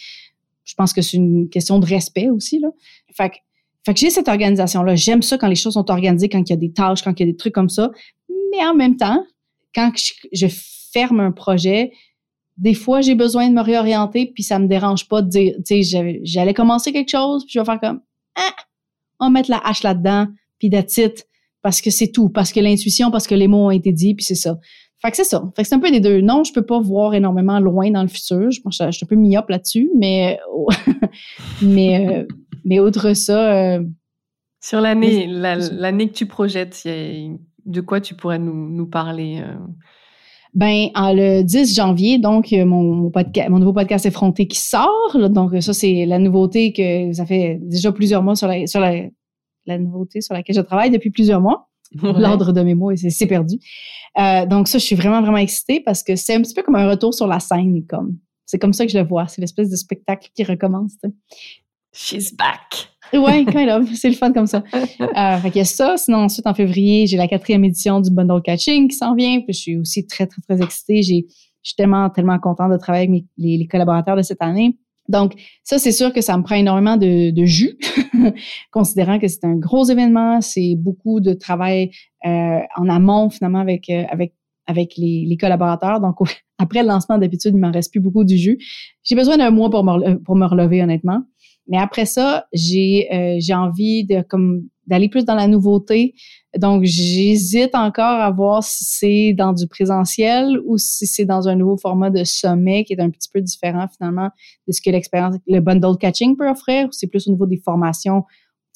[0.64, 2.58] Je pense que c'est une question de respect aussi.
[2.58, 2.68] Là.
[3.16, 3.36] Fait que,
[3.84, 4.96] fait que j'ai cette organisation-là.
[4.96, 7.26] J'aime ça quand les choses sont organisées, quand il y a des tâches, quand il
[7.26, 7.90] y a des trucs comme ça.
[8.52, 9.24] Mais en même temps,
[9.74, 9.90] quand
[10.32, 10.46] je,
[10.92, 11.90] ferme un projet,
[12.58, 15.82] des fois, j'ai besoin de me réorienter, puis ça me dérange pas de dire, tu
[15.82, 18.00] sais, j'allais commencer quelque chose, puis je vais faire comme,
[18.36, 18.54] ah,
[19.18, 20.26] on va mettre la hache là-dedans,
[20.58, 21.26] puis it,
[21.62, 24.24] parce que c'est tout, parce que l'intuition, parce que les mots ont été dits, puis
[24.24, 24.58] c'est ça.
[25.00, 25.42] Fait que c'est ça.
[25.56, 26.20] Fait que c'est un peu des deux.
[26.20, 28.52] Non, je peux pas voir énormément loin dans le futur.
[28.52, 30.38] Je pense que je suis un peu myope là-dessus, mais,
[31.62, 32.26] mais, euh,
[32.64, 33.52] mais outre ça.
[33.52, 33.84] Euh,
[34.60, 37.36] Sur l'année, l'année que tu projettes, y a
[37.66, 39.40] de quoi tu pourrais nous, nous parler?
[39.42, 39.56] Euh?
[40.54, 45.16] Ben, en le 10 janvier, donc, mon, podcast, mon nouveau podcast Effronté qui sort.
[45.30, 49.02] donc, ça, c'est la nouveauté que ça fait déjà plusieurs mois sur la, sur la,
[49.66, 51.68] la nouveauté sur laquelle je travaille depuis plusieurs mois.
[52.02, 53.58] L'ordre de mes mots, c'est perdu.
[54.18, 56.76] Euh, donc, ça, je suis vraiment, vraiment excitée parce que c'est un petit peu comme
[56.76, 58.18] un retour sur la scène, comme.
[58.44, 59.28] C'est comme ça que je le vois.
[59.28, 60.96] C'est l'espèce de spectacle qui recommence.
[61.92, 62.91] She's back.
[63.18, 63.88] Ouais, kind of.
[63.94, 64.62] C'est le fun comme ça.
[64.72, 65.96] Euh, fait qu'il y a ça.
[65.96, 69.40] Sinon, ensuite, en février, j'ai la quatrième édition du Bundle Catching qui s'en vient.
[69.40, 71.02] Puis je suis aussi très, très, très excitée.
[71.02, 71.26] J'ai,
[71.62, 74.78] je suis tellement, tellement contente de travailler avec mes, les, collaborateurs de cette année.
[75.08, 75.34] Donc,
[75.64, 77.76] ça, c'est sûr que ça me prend énormément de, de jus,
[78.70, 81.90] considérant que c'est un gros événement, c'est beaucoup de travail
[82.24, 84.34] euh, en amont, finalement, avec, euh, avec,
[84.66, 86.00] avec les, les collaborateurs.
[86.00, 86.16] Donc,
[86.58, 88.58] après le lancement, d'habitude, il m'en reste plus beaucoup du jus.
[89.02, 91.22] J'ai besoin d'un mois pour me, pour me relever, honnêtement.
[91.68, 96.14] Mais après ça, j'ai euh, j'ai envie de comme d'aller plus dans la nouveauté.
[96.58, 101.54] Donc, j'hésite encore à voir si c'est dans du présentiel ou si c'est dans un
[101.54, 104.28] nouveau format de sommet qui est un petit peu différent finalement
[104.66, 106.88] de ce que l'expérience, le bundle catching peut offrir.
[106.90, 108.24] C'est plus au niveau des formations.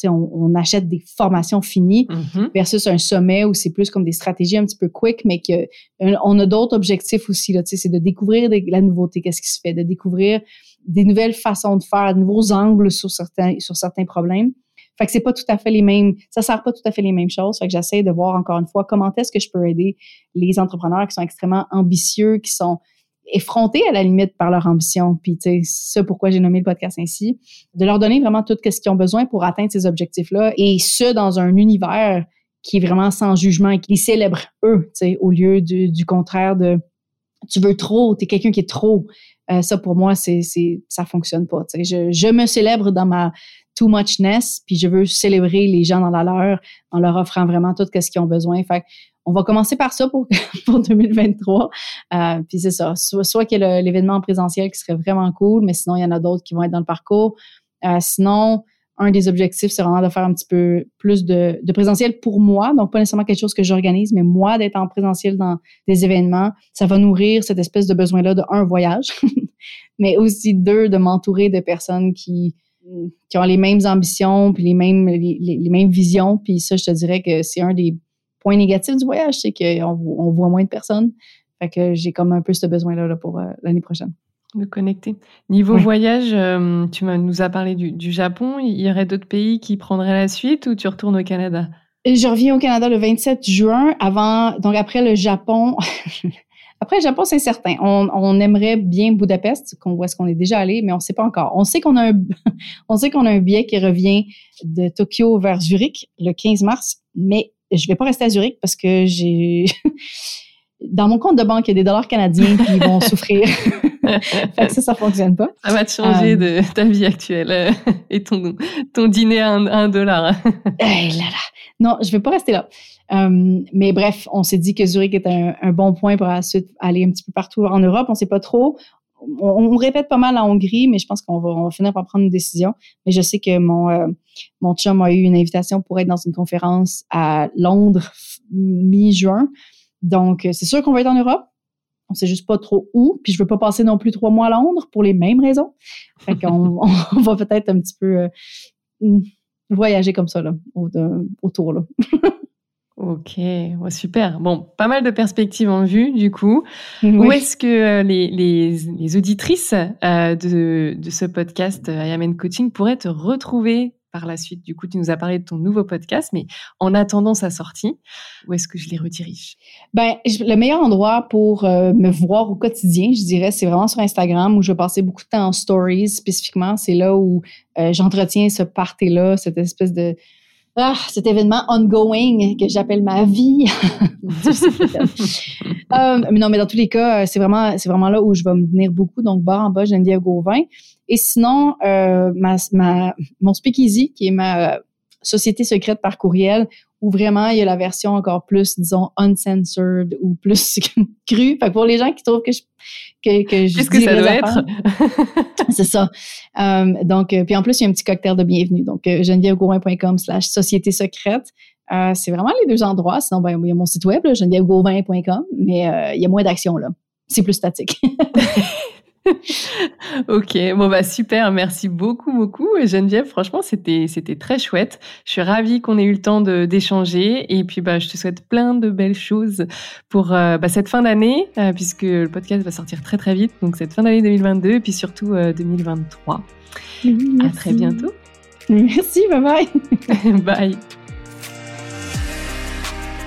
[0.05, 2.51] On, on achète des formations finies mm-hmm.
[2.55, 5.66] versus un sommet où c'est plus comme des stratégies un petit peu quick, mais que
[6.01, 7.53] on a d'autres objectifs aussi.
[7.53, 10.40] Là, c'est de découvrir la nouveauté, qu'est-ce qui se fait, de découvrir
[10.86, 14.53] des nouvelles façons de faire, de nouveaux angles sur certains, sur certains problèmes.
[14.99, 17.03] Fait que c'est pas tout à fait les mêmes, ça sert pas tout à fait
[17.03, 17.59] les mêmes choses.
[17.59, 19.97] Fait que j'essaie de voir encore une fois comment est-ce que je peux aider
[20.34, 22.78] les entrepreneurs qui sont extrêmement ambitieux, qui sont
[23.33, 25.18] effrontés à la limite par leur ambition.
[25.22, 27.39] Puis, c'est pourquoi j'ai nommé le podcast ainsi.
[27.74, 30.53] De leur donner vraiment tout ce qu'ils ont besoin pour atteindre ces objectifs-là.
[30.57, 32.24] Et ce, dans un univers
[32.62, 36.79] qui est vraiment sans jugement et qui les célèbre eux, au lieu du, contraire de
[37.49, 39.07] tu veux trop, tu es quelqu'un qui est trop.
[39.53, 40.41] Euh, ça, pour moi, c'est,
[40.89, 41.64] ça fonctionne pas.
[41.74, 43.33] Je, je me célèbre dans ma
[43.77, 46.59] too muchness, puis je veux célébrer les gens dans la leur
[46.91, 48.64] en leur offrant vraiment tout ce qu'ils ont besoin.
[48.64, 48.83] Fait
[49.27, 50.27] on va commencer par ça pour,
[50.66, 51.68] pour 2023.
[52.14, 52.95] Euh, puis c'est ça.
[52.95, 56.03] Soit, soit qu'il y a l'événement en présentiel qui serait vraiment cool, mais sinon, il
[56.03, 57.35] y en a d'autres qui vont être dans le parcours.
[57.85, 58.62] Euh, sinon,
[58.99, 62.41] un des objectifs, c'est vraiment de faire un petit peu plus de, de, présentiel pour
[62.41, 62.72] moi.
[62.74, 66.53] Donc, pas nécessairement quelque chose que j'organise, mais moi, d'être en présentiel dans des événements,
[66.72, 69.09] ça va nourrir cette espèce de besoin-là de, un, voyage,
[69.99, 72.55] mais aussi, deux, de m'entourer de personnes qui,
[73.29, 76.39] qui ont les mêmes ambitions, puis les mêmes, les, les, mêmes visions.
[76.39, 77.99] Puis ça, je te dirais que c'est un des
[78.47, 81.11] points négatifs du voyage, c'est qu'on on voit moins de personnes.
[81.61, 84.12] Fait que j'ai comme un peu ce besoin-là là, pour euh, l'année prochaine
[84.55, 85.16] de connecter.
[85.51, 88.61] Niveau voyage, euh, tu nous as parlé du, Japon.
[88.61, 91.68] Il y aurait d'autres pays qui prendraient la suite ou tu retournes au Canada?
[92.07, 93.94] Je reviens au Canada le 27 juin.
[93.99, 95.76] Avant, donc après le Japon.
[96.80, 97.74] après le Japon, c'est certain.
[97.80, 101.24] On, aimerait bien Budapest, où est-ce qu'on est déjà allé, mais on ne sait pas
[101.24, 101.53] encore.
[101.57, 102.18] On sait qu'on a un,
[102.88, 104.24] on sait qu'on a un billet qui revient
[104.62, 108.77] de Tokyo vers Zurich le 15 mars, mais je vais pas rester à Zurich parce
[108.77, 109.67] que j'ai
[110.81, 113.47] dans mon compte de banque, il y a des dollars canadiens qui vont souffrir.
[114.07, 115.49] fait que ça, ça fonctionne pas.
[115.64, 117.71] Ça va te changer euh, de ta vie actuelle euh,
[118.11, 118.57] et ton,
[118.93, 120.35] ton dîner à un, dollar.
[120.79, 121.43] hey là là.
[121.81, 122.69] Non, je vais pas rester là.
[123.12, 126.69] Euh, mais bref, on s'est dit que Zurich est un, un, bon point pour ensuite
[126.81, 128.07] aller un petit peu partout en Europe.
[128.09, 128.79] On sait pas trop.
[129.21, 131.93] On, on, répète pas mal en Hongrie, mais je pense qu'on va, on va finir
[131.93, 132.75] par prendre une décision.
[133.05, 134.07] Mais je sais que mon, euh,
[134.61, 138.12] mon chum a eu une invitation pour être dans une conférence à Londres
[138.51, 139.49] mi-juin.
[140.03, 141.45] Donc, c'est sûr qu'on va être en Europe.
[142.09, 143.21] On sait juste pas trop où.
[143.25, 145.75] Puis je veux pas passer non plus trois mois à Londres pour les mêmes raisons.
[146.21, 146.81] Fait qu'on
[147.17, 148.29] on va peut-être un petit peu
[149.01, 149.21] euh,
[149.71, 150.55] voyager comme ça là,
[151.43, 151.83] autour là.
[153.07, 153.39] Ok,
[153.91, 154.41] super.
[154.41, 156.65] Bon, pas mal de perspectives en vue, du coup.
[157.05, 162.73] Où est-ce que euh, les, les, auditrices euh, de, de, ce podcast I Am Coaching
[162.73, 164.65] pourraient te retrouver par la suite?
[164.65, 166.47] Du coup, tu nous as parlé de ton nouveau podcast, mais
[166.81, 167.97] en attendant sa sortie,
[168.49, 169.57] où est-ce que je les redirige?
[169.95, 174.01] Ben, le meilleur endroit pour euh, me voir au quotidien, je dirais, c'est vraiment sur
[174.01, 176.77] Instagram où je vais passer beaucoup de temps en stories spécifiquement.
[176.77, 177.43] C'est là où
[177.93, 180.17] j'entretiens ce party-là, cette espèce de
[180.79, 183.64] ah, cet événement ongoing que j'appelle ma vie.
[185.93, 188.45] euh, mais non, mais dans tous les cas, c'est vraiment, c'est vraiment là où je
[188.45, 189.22] vais me tenir beaucoup.
[189.22, 190.61] Donc, bas en bas, Geneviève Gauvin.
[191.09, 194.81] Et sinon, euh, ma, ma, mon speakeasy, qui est ma
[195.22, 196.68] société secrète par courriel,
[197.07, 200.81] où vraiment il y a la version encore plus, disons, uncensored ou plus
[201.27, 201.57] crue.
[201.57, 202.63] Fait que pour les gens qui trouvent que je
[203.23, 204.65] que, que je Qu'est-ce que ça doit être?
[205.71, 206.11] c'est ça.
[206.59, 208.83] Euh, donc, euh, puis en plus, il y a un petit cocktail de bienvenue.
[208.83, 211.53] Donc, euh, genevièvegauvin.com slash société secrète.
[211.93, 213.21] Euh, c'est vraiment les deux endroits.
[213.21, 216.43] Sinon, ben, il y a mon site web, genevièvegauvin.com, mais euh, il y a moins
[216.43, 216.89] d'action là.
[217.29, 218.01] C'est plus statique.
[220.29, 225.01] ok, bon bah super, merci beaucoup beaucoup Geneviève, franchement c'était c'était très chouette.
[225.24, 228.47] Je suis ravie qu'on ait eu le temps d'échanger et puis bah je te souhaite
[228.49, 229.66] plein de belles choses
[230.09, 233.53] pour euh, bah, cette fin d'année euh, puisque le podcast va sortir très très vite
[233.62, 236.43] donc cette fin d'année 2022 et puis surtout 2023.
[237.07, 237.11] Euh,
[237.45, 238.12] à très bientôt.
[238.68, 240.43] Merci, bye bye.
[240.43, 240.77] bye.